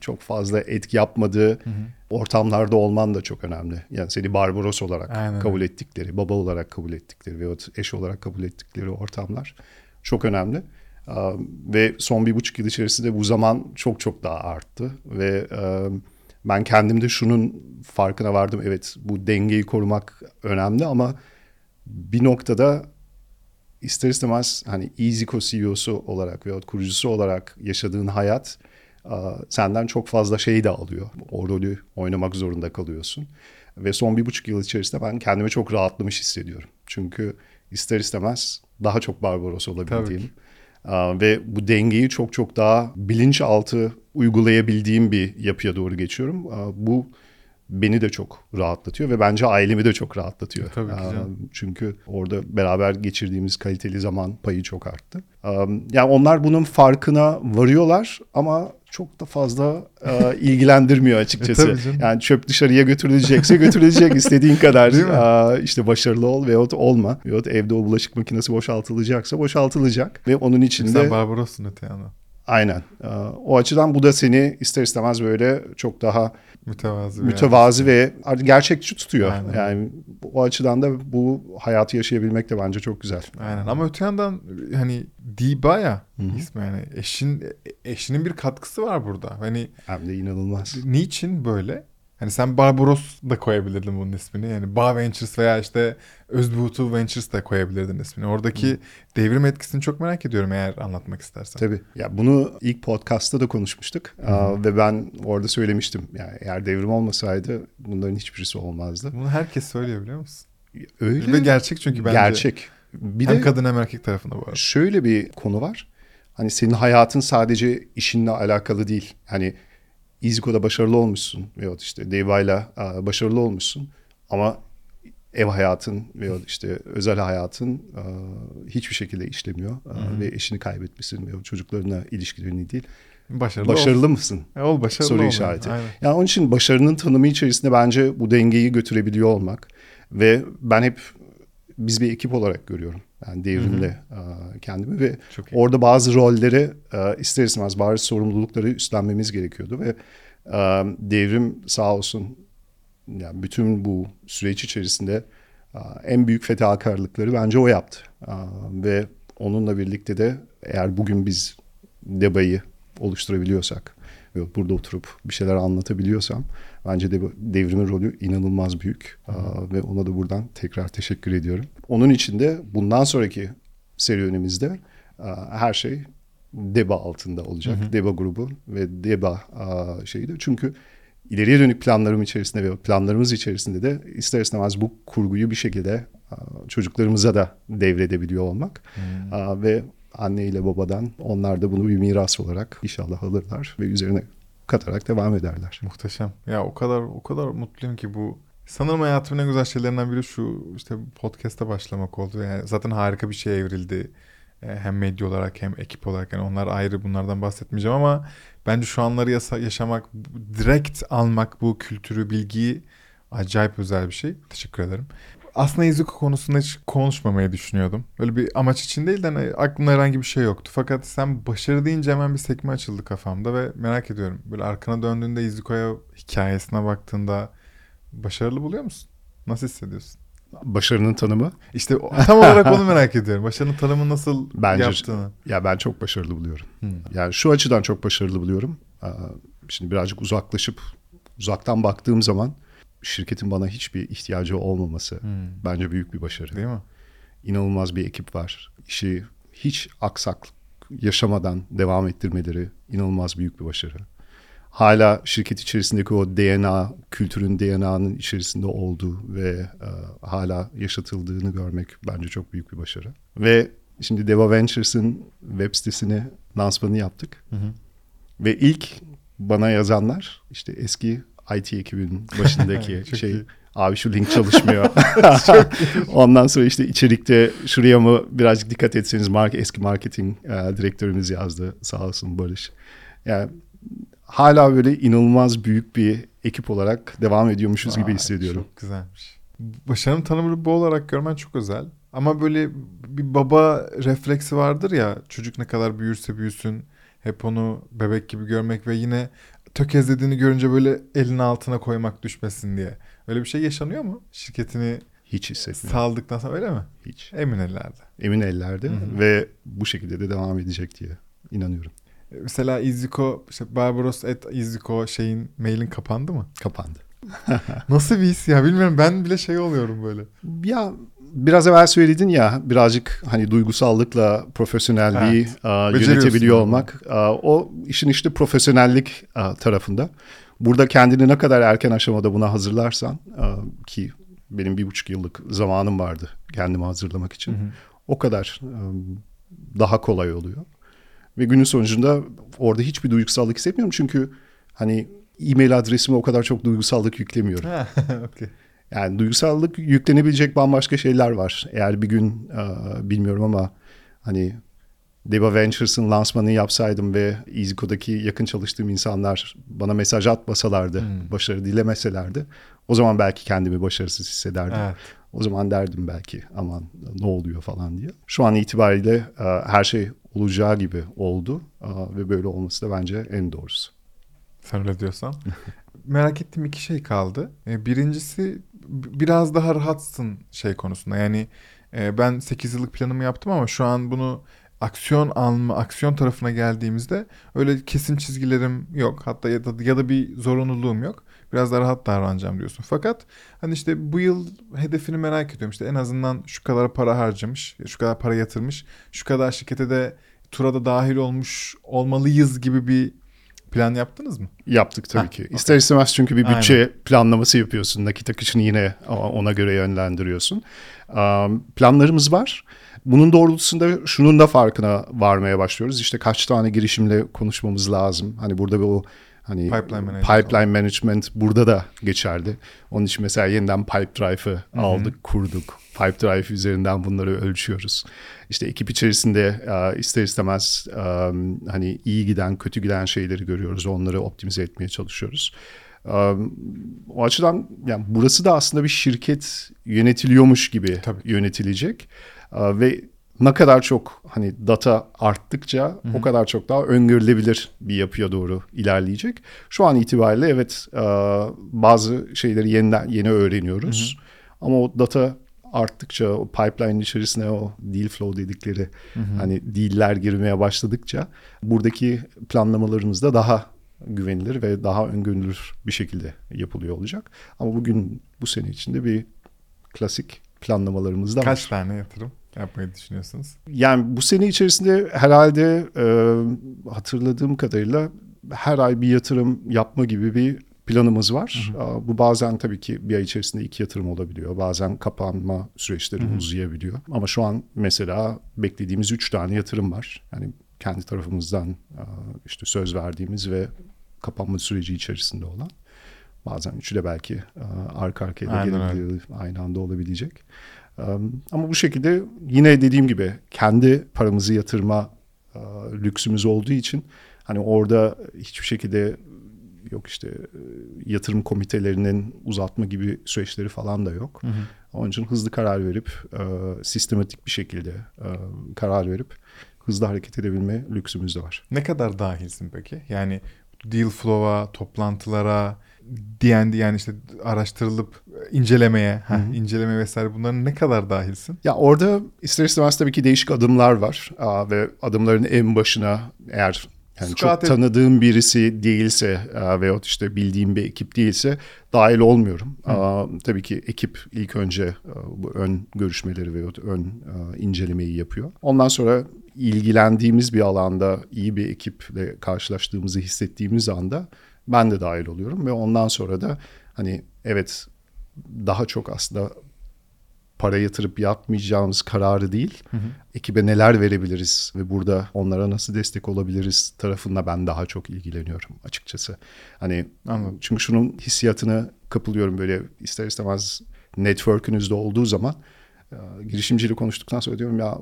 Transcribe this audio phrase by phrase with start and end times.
[0.00, 1.84] çok fazla etki yapmadığı hı hı.
[2.10, 3.82] ortamlarda olman da çok önemli.
[3.90, 5.40] Yani seni Barbaros olarak Aynen.
[5.40, 9.54] kabul ettikleri, baba olarak kabul ettikleri veya eş olarak kabul ettikleri ortamlar
[10.02, 10.62] çok önemli.
[11.74, 15.46] Ve son bir buçuk yıl içerisinde bu zaman çok çok daha arttı ve
[16.44, 18.60] ben kendimde şunun farkına vardım.
[18.64, 21.14] Evet bu dengeyi korumak önemli ama
[21.86, 22.82] bir noktada
[23.84, 28.58] ister istemez hani EasyCo CEO'su olarak veya kurucusu olarak yaşadığın hayat
[29.48, 31.10] senden çok fazla şey de alıyor.
[31.30, 33.26] O rolü oynamak zorunda kalıyorsun.
[33.76, 36.68] Ve son bir buçuk yıl içerisinde ben kendimi çok rahatlamış hissediyorum.
[36.86, 37.36] Çünkü
[37.70, 40.30] ister istemez daha çok Barbaros olabildiğim
[41.20, 46.44] ve bu dengeyi çok çok daha bilinçaltı uygulayabildiğim bir yapıya doğru geçiyorum.
[46.86, 47.06] Bu
[47.68, 50.70] beni de çok rahatlatıyor ve bence ailemi de çok rahatlatıyor.
[50.74, 51.48] Tabii ki canım.
[51.52, 55.24] Çünkü orada beraber geçirdiğimiz kaliteli zaman payı çok arttı.
[55.92, 61.70] Yani onlar bunun farkına varıyorlar ama çok da fazla e, ilgilendirmiyor açıkçası.
[62.00, 67.18] e, yani çöp dışarıya götürülecekse götürülecek istediğin kadar e, işte başarılı ol veyahut olma.
[67.26, 70.88] Veyahut evde o bulaşık makinesi boşaltılacaksa boşaltılacak ve onun içinde...
[70.88, 72.23] Sen Barbaros'sun öte yana.
[72.46, 72.82] Aynen.
[73.02, 73.08] E,
[73.44, 76.32] o açıdan bu da seni ister istemez böyle çok daha
[76.66, 79.32] mütevazi, mütevazi ve gerçekçi tutuyor.
[79.32, 79.52] Aynen.
[79.52, 79.88] Yani
[80.32, 83.22] o açıdan da bu hayatı yaşayabilmek de bence çok güzel.
[83.40, 84.40] Aynen ama öte yandan
[84.74, 85.06] hani
[85.38, 86.02] Diba ya
[86.38, 87.44] ismi yani eşin
[87.84, 89.40] eşinin bir katkısı var burada.
[89.40, 90.84] Hani hem de inanılmaz.
[90.84, 91.84] Niçin böyle?
[92.16, 94.50] Hani sen Barbaros da koyabilirdin bunun ismini.
[94.50, 95.96] Yani Ba Ventures veya işte
[96.28, 98.26] Özbuğutu Ventures da koyabilirdin ismini.
[98.26, 98.78] Oradaki Hı.
[99.16, 101.58] devrim etkisini çok merak ediyorum eğer anlatmak istersen.
[101.58, 101.80] Tabii.
[101.94, 104.14] Ya bunu ilk podcast'ta da konuşmuştuk.
[104.26, 106.08] Aa, ve ben orada söylemiştim.
[106.18, 109.10] Yani eğer devrim olmasaydı bunların hiçbirisi olmazdı.
[109.14, 110.46] Bunu herkes söylüyor biliyor musun?
[111.00, 111.32] Öyle.
[111.32, 112.12] Ve gerçek çünkü bence.
[112.12, 112.68] Gerçek.
[112.92, 114.56] Bir hem de kadın hem erkek tarafında bu arada.
[114.56, 115.88] Şöyle bir konu var.
[116.34, 119.14] Hani senin hayatın sadece işinle alakalı değil.
[119.26, 119.54] Hani
[120.24, 123.88] İziko'da başarılı olmuşsun veyahut işte Deva'yla başarılı olmuşsun
[124.30, 124.58] ama
[125.34, 127.82] ev hayatın veya işte özel hayatın
[128.68, 130.20] hiçbir şekilde işlemiyor Hı-hı.
[130.20, 132.82] ve eşini kaybetmişsin veya çocuklarına ilişkilerini değil.
[133.30, 134.40] Başarılı, başarılı mısın?
[134.56, 135.68] E, ol başarılı Soru işareti.
[135.68, 135.82] Yani.
[136.00, 139.68] yani onun için başarının tanımı içerisinde bence bu dengeyi götürebiliyor olmak
[140.12, 141.00] ve ben hep
[141.78, 143.00] biz bir ekip olarak görüyorum.
[143.26, 144.18] Yani devrimle e,
[144.58, 145.56] kendimi ve Çok iyi.
[145.56, 146.70] orada bazı rolleri
[147.18, 149.94] ister istemez bazı sorumlulukları üstlenmemiz gerekiyordu ve
[150.98, 152.38] devrim sağ olsun
[153.08, 155.24] yani bütün bu süreç içerisinde
[156.04, 157.98] en büyük fedakarlıkları bence o yaptı.
[158.72, 159.06] Ve
[159.38, 161.56] onunla birlikte de eğer bugün biz
[162.02, 162.62] debayı
[163.00, 163.93] oluşturabiliyorsak
[164.36, 166.44] ve burada oturup bir şeyler anlatabiliyorsam
[166.86, 169.18] bence de devrimin rolü inanılmaz büyük.
[169.26, 171.64] Aa, ve ona da buradan tekrar teşekkür ediyorum.
[171.88, 173.50] Onun için de bundan sonraki
[173.96, 174.78] serüvenimizde
[175.18, 176.02] aa, her şey
[176.54, 177.78] DEBA altında olacak.
[177.92, 180.32] DEBA grubu ve DEBA aa, şeyi de.
[180.38, 180.74] Çünkü
[181.30, 186.06] ileriye dönük planlarım içerisinde ve planlarımız içerisinde de ister istemez bu kurguyu bir şekilde
[186.68, 188.82] çocuklarımıza da devredebiliyor olmak.
[189.32, 189.82] Aa, ve
[190.18, 194.22] anne ile babadan onlar da bunu bir miras olarak inşallah alırlar ve üzerine
[194.66, 195.80] katarak devam ederler.
[195.82, 196.32] Muhteşem.
[196.46, 200.72] Ya o kadar o kadar mutluyum ki bu sanırım hayatımın en güzel şeylerinden biri şu
[200.76, 202.42] işte podcast'a başlamak oldu.
[202.42, 204.10] Yani zaten harika bir şeye evrildi.
[204.62, 208.28] Ee, Hem medya olarak hem ekip olarak yani onlar ayrı bunlardan bahsetmeyeceğim ama
[208.66, 209.30] bence şu anları
[209.62, 210.04] yaşamak,
[210.58, 212.82] direkt almak bu kültürü, bilgiyi
[213.30, 214.34] acayip özel bir şey.
[214.50, 215.06] Teşekkür ederim.
[215.54, 218.04] Aslında Izuku konusunda hiç konuşmamayı düşünüyordum.
[218.18, 220.70] Böyle bir amaç için değil de hani aklımda herhangi bir şey yoktu.
[220.74, 224.42] Fakat sen başarı deyince hemen bir sekme açıldı kafamda ve merak ediyorum.
[224.44, 227.50] Böyle arkana döndüğünde Izuku'ya hikayesine baktığında
[228.12, 229.08] başarılı buluyor musun?
[229.46, 230.20] Nasıl hissediyorsun?
[230.62, 231.94] Başarının tanımı İşte
[232.26, 233.44] tam olarak onu merak ediyorum.
[233.44, 235.30] Başarının tanımı nasıl Bence- yaptığını.
[235.46, 236.66] ya ben çok başarılı buluyorum.
[236.80, 236.90] Hmm.
[237.14, 238.76] Yani şu açıdan çok başarılı buluyorum.
[239.68, 240.80] Şimdi birazcık uzaklaşıp
[241.38, 242.54] uzaktan baktığım zaman
[243.04, 245.30] şirketin bana hiçbir ihtiyacı olmaması Hmm.
[245.64, 246.56] bence büyük bir başarı.
[246.56, 246.82] Değil mi?
[247.44, 248.72] İnanılmaz bir ekip var.
[248.88, 250.54] İşi hiç aksaklık
[251.00, 253.96] yaşamadan devam ettirmeleri inanılmaz büyük bir başarı.
[254.70, 259.88] Hala şirket içerisindeki o DNA, kültürün DNA'nın içerisinde olduğu ve e,
[260.26, 263.14] hala yaşatıldığını görmek bence çok büyük bir başarı.
[263.36, 266.22] Ve şimdi Deva Ventures'ın web sitesini
[266.58, 267.44] lansmanı yaptık.
[267.50, 267.72] Hı hı.
[268.40, 268.88] Ve ilk
[269.38, 271.22] bana yazanlar işte eski
[271.56, 273.44] IT ekibinin başındaki şey iyi.
[273.74, 274.86] abi şu link çalışmıyor.
[276.12, 281.76] Ondan sonra işte içerikte şuraya mı birazcık dikkat etseniz mark eski marketing e, direktörümüz yazdı
[281.82, 282.72] sağ olsun Barış.
[283.24, 283.50] Yani
[284.22, 288.62] hala böyle inanılmaz büyük bir ekip olarak devam ediyormuşuz gibi Vay, hissediyorum.
[288.62, 289.38] Çok güzelmiş.
[289.88, 291.84] Başarının tanımını bu olarak görmen çok özel.
[292.12, 292.70] Ama böyle
[293.08, 296.84] bir baba refleksi vardır ya çocuk ne kadar büyürse büyüsün
[297.20, 299.28] hep onu bebek gibi görmek ve yine
[299.74, 302.98] tökezlediğini görünce böyle elini altına koymak düşmesin diye.
[303.28, 304.22] Öyle bir şey yaşanıyor mu?
[304.32, 306.00] Şirketini Hiç hissetmiyorum.
[306.00, 306.80] saldıktan sonra öyle mi?
[307.06, 307.32] Hiç.
[307.36, 307.96] Emin ellerde.
[308.20, 309.18] Emin ellerde Hı hı.
[309.18, 311.10] ve bu şekilde de devam edecek diye
[311.50, 311.90] inanıyorum.
[312.32, 316.46] E, Mesela Iziko, işte Barbaros et Iziko şeyin mailin kapandı mı?
[316.62, 316.98] Kapandı.
[317.88, 320.22] Nasıl bir his ya bilmiyorum ben bile şey oluyorum böyle.
[320.64, 320.92] Ya
[321.34, 325.64] biraz evvel söyledin ya birazcık hani duygusallıkla profesyonelliği Evet.
[325.64, 330.10] a, yönetebiliyor olmak a, o işin işte profesyonellik a, tarafında.
[330.60, 334.12] Burada kendini ne kadar erken aşamada buna hazırlarsan a, ki
[334.50, 337.52] benim bir buçuk yıllık zamanım vardı kendimi hazırlamak için.
[337.52, 337.68] Hı hı.
[338.08, 338.78] O kadar a,
[339.78, 340.64] daha kolay oluyor.
[341.38, 342.20] Ve günün sonucunda
[342.58, 344.30] orada hiçbir duygusallık hissetmiyorum çünkü
[344.72, 345.08] hani
[345.40, 347.70] e-mail adresime o kadar çok duygusallık yüklemiyorum.
[347.70, 347.88] Ha,
[348.28, 348.48] okey.
[348.90, 351.66] Yani duygusallık yüklenebilecek bambaşka şeyler var.
[351.72, 353.70] Eğer bir gün e, bilmiyorum ama
[354.20, 354.54] hani
[355.26, 361.30] Deva Ventures'ın lansmanını yapsaydım ve EasyCode'daki yakın çalıştığım insanlar bana mesaj atmasalardı, Hmm.
[361.30, 362.46] başarı dilemeselerdi
[362.88, 364.78] o zaman belki kendimi başarısız hissederdim.
[364.86, 364.96] Evet.
[365.32, 366.84] O zaman derdim belki aman
[367.20, 368.10] ne oluyor falan diye.
[368.26, 373.26] Şu an itibariyle e, her şey olacağı gibi oldu e, ve böyle olması da bence
[373.30, 373.92] en doğrusu.
[374.60, 375.34] Sen öyle diyorsan.
[376.04, 377.50] Merak ettiğim iki şey kaldı.
[377.66, 381.16] Birincisi biraz daha rahatsın şey konusunda.
[381.16, 381.48] Yani
[381.96, 384.44] e, ben 8 yıllık planımı yaptım ama şu an bunu
[384.80, 389.22] aksiyon alma, aksiyon tarafına geldiğimizde öyle kesin çizgilerim yok.
[389.24, 391.24] Hatta ya da, ya da bir zorunluluğum yok.
[391.52, 392.84] Biraz daha rahat davranacağım diyorsun.
[392.88, 393.26] Fakat
[393.60, 395.70] hani işte bu yıl hedefini merak ediyorum.
[395.70, 400.16] İşte en azından şu kadar para harcamış, şu kadar para yatırmış, şu kadar şirkete de
[400.50, 403.12] tura da dahil olmuş olmalıyız gibi bir
[403.74, 404.46] plan yaptınız mı?
[404.66, 405.42] Yaptık tabii Heh, ki.
[405.44, 405.56] okey.
[405.56, 406.58] İster istemez çünkü bir Aynen.
[406.58, 408.04] bütçe planlaması yapıyorsun.
[408.04, 410.62] Nakit akışını yine ona göre yönlendiriyorsun.
[411.76, 412.64] Planlarımız var.
[413.06, 416.00] Bunun doğrultusunda şunun da farkına varmaya başlıyoruz.
[416.00, 418.36] İşte kaç tane girişimle konuşmamız lazım.
[418.40, 419.02] Hani burada bir o
[419.44, 422.56] hani Pipeline management pipeline management burada da geçerli.
[422.90, 425.78] Onun için mesela yeniden Pipedrive'ı aldık, kurduk.
[425.92, 428.04] Pipedrive üzerinden bunları ölçüyoruz.
[428.50, 431.00] İşte ekip içerisinde e, ister istemez e,
[431.70, 433.86] hani iyi giden, kötü giden şeyleri görüyoruz.
[433.86, 435.54] Onları optimize etmeye çalışıyoruz.
[437.08, 441.20] O açıdan yani burası da aslında bir şirket yönetiliyormuş gibi Tabii.
[441.24, 442.08] yönetilecek.
[442.52, 443.00] Ve
[443.40, 446.16] ne kadar çok hani data arttıkça Hı-hı.
[446.18, 449.36] o kadar çok daha öngörülebilir bir yapıya doğru ilerleyecek.
[449.70, 450.86] Şu an itibariyle evet
[451.58, 454.16] bazı şeyleri yeniden yeni öğreniyoruz.
[454.16, 454.66] Hı-hı.
[454.66, 455.36] Ama o data
[455.72, 459.34] arttıkça o pipeline içerisine o deal flow dedikleri hı hı.
[459.38, 461.28] hani deal'ler girmeye başladıkça
[461.62, 463.66] buradaki planlamalarımız da daha
[464.06, 467.30] güvenilir ve daha öngörülür bir şekilde yapılıyor olacak.
[467.58, 469.26] Ama bugün bu sene içinde bir
[469.94, 471.44] klasik planlamalarımız da var.
[471.44, 473.56] Kaç tane yatırım yapmayı düşünüyorsunuz?
[473.68, 476.04] Yani bu sene içerisinde herhalde e,
[476.90, 478.08] hatırladığım kadarıyla
[478.50, 481.72] her ay bir yatırım yapma gibi bir planımız var.
[481.72, 482.08] Hı hı.
[482.08, 484.56] Bu bazen tabii ki bir ay içerisinde iki yatırım olabiliyor.
[484.56, 486.36] Bazen kapanma süreçleri hı hı.
[486.36, 487.00] uzayabiliyor.
[487.10, 490.22] Ama şu an mesela beklediğimiz üç tane yatırım var.
[490.32, 491.76] Yani kendi tarafımızdan
[492.46, 493.68] işte söz verdiğimiz ve
[494.20, 495.70] kapanma süreci içerisinde olan.
[496.46, 497.42] Bazen üçü de belki
[497.94, 498.56] arka arkaya da
[499.38, 500.32] aynı anda olabilecek.
[501.52, 505.10] Ama bu şekilde yine dediğim gibi kendi paramızı yatırma
[505.92, 507.04] lüksümüz olduğu için
[507.44, 509.16] hani orada hiçbir şekilde
[509.90, 510.60] yok işte e,
[511.06, 514.42] yatırım komitelerinin uzatma gibi süreçleri falan da yok.
[514.42, 514.52] Hı hı.
[514.92, 518.28] Onun için hızlı karar verip e, sistematik bir şekilde e,
[518.76, 519.34] karar verip
[519.78, 521.62] hızlı hareket edebilme lüksümüz de var.
[521.70, 523.02] Ne kadar dahilsin peki?
[523.08, 523.40] Yani
[523.84, 525.78] deal flow'a, toplantılara,
[526.40, 527.12] D&D yani işte
[527.44, 529.54] araştırılıp incelemeye, Hı -hı.
[529.54, 531.58] inceleme vesaire bunların ne kadar dahilsin?
[531.64, 536.88] Ya orada ister istemez tabii ki değişik adımlar var Aa, ve adımların en başına eğer
[537.20, 541.58] yani Squat çok tanıdığım birisi değilse e, veyahut işte bildiğim bir ekip değilse
[541.92, 542.76] dahil olmuyorum.
[542.84, 543.38] Hı.
[543.44, 548.52] tabii ki ekip ilk önce e, bu ön görüşmeleri veyahut ön e, incelemeyi yapıyor.
[548.62, 554.28] Ondan sonra ilgilendiğimiz bir alanda iyi bir ekiple karşılaştığımızı hissettiğimiz anda
[554.68, 556.58] ben de dahil oluyorum ve ondan sonra da
[556.94, 557.86] hani evet
[558.66, 559.50] daha çok aslında
[560.58, 563.00] para yatırıp yapmayacağımız kararı değil, hı hı.
[563.34, 569.36] ekibe neler verebiliriz ve burada onlara nasıl destek olabiliriz tarafında ben daha çok ilgileniyorum açıkçası.
[569.80, 570.58] Hani Anladım.
[570.60, 573.82] çünkü şunun hissiyatını kapılıyorum böyle ister istemez
[574.16, 575.54] network'ünüzde olduğu zaman
[576.48, 577.98] girişimciyle konuştuktan sonra diyorum ya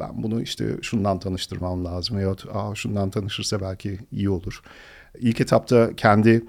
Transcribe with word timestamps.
ben 0.00 0.22
bunu 0.22 0.42
işte 0.42 0.76
şundan 0.82 1.18
tanıştırmam 1.18 1.84
lazım 1.84 2.20
ya 2.20 2.36
Aa, 2.52 2.74
şundan 2.74 3.10
tanışırsa 3.10 3.60
belki 3.60 3.98
iyi 4.12 4.30
olur. 4.30 4.62
İlk 5.18 5.40
etapta 5.40 5.96
kendi 5.96 6.44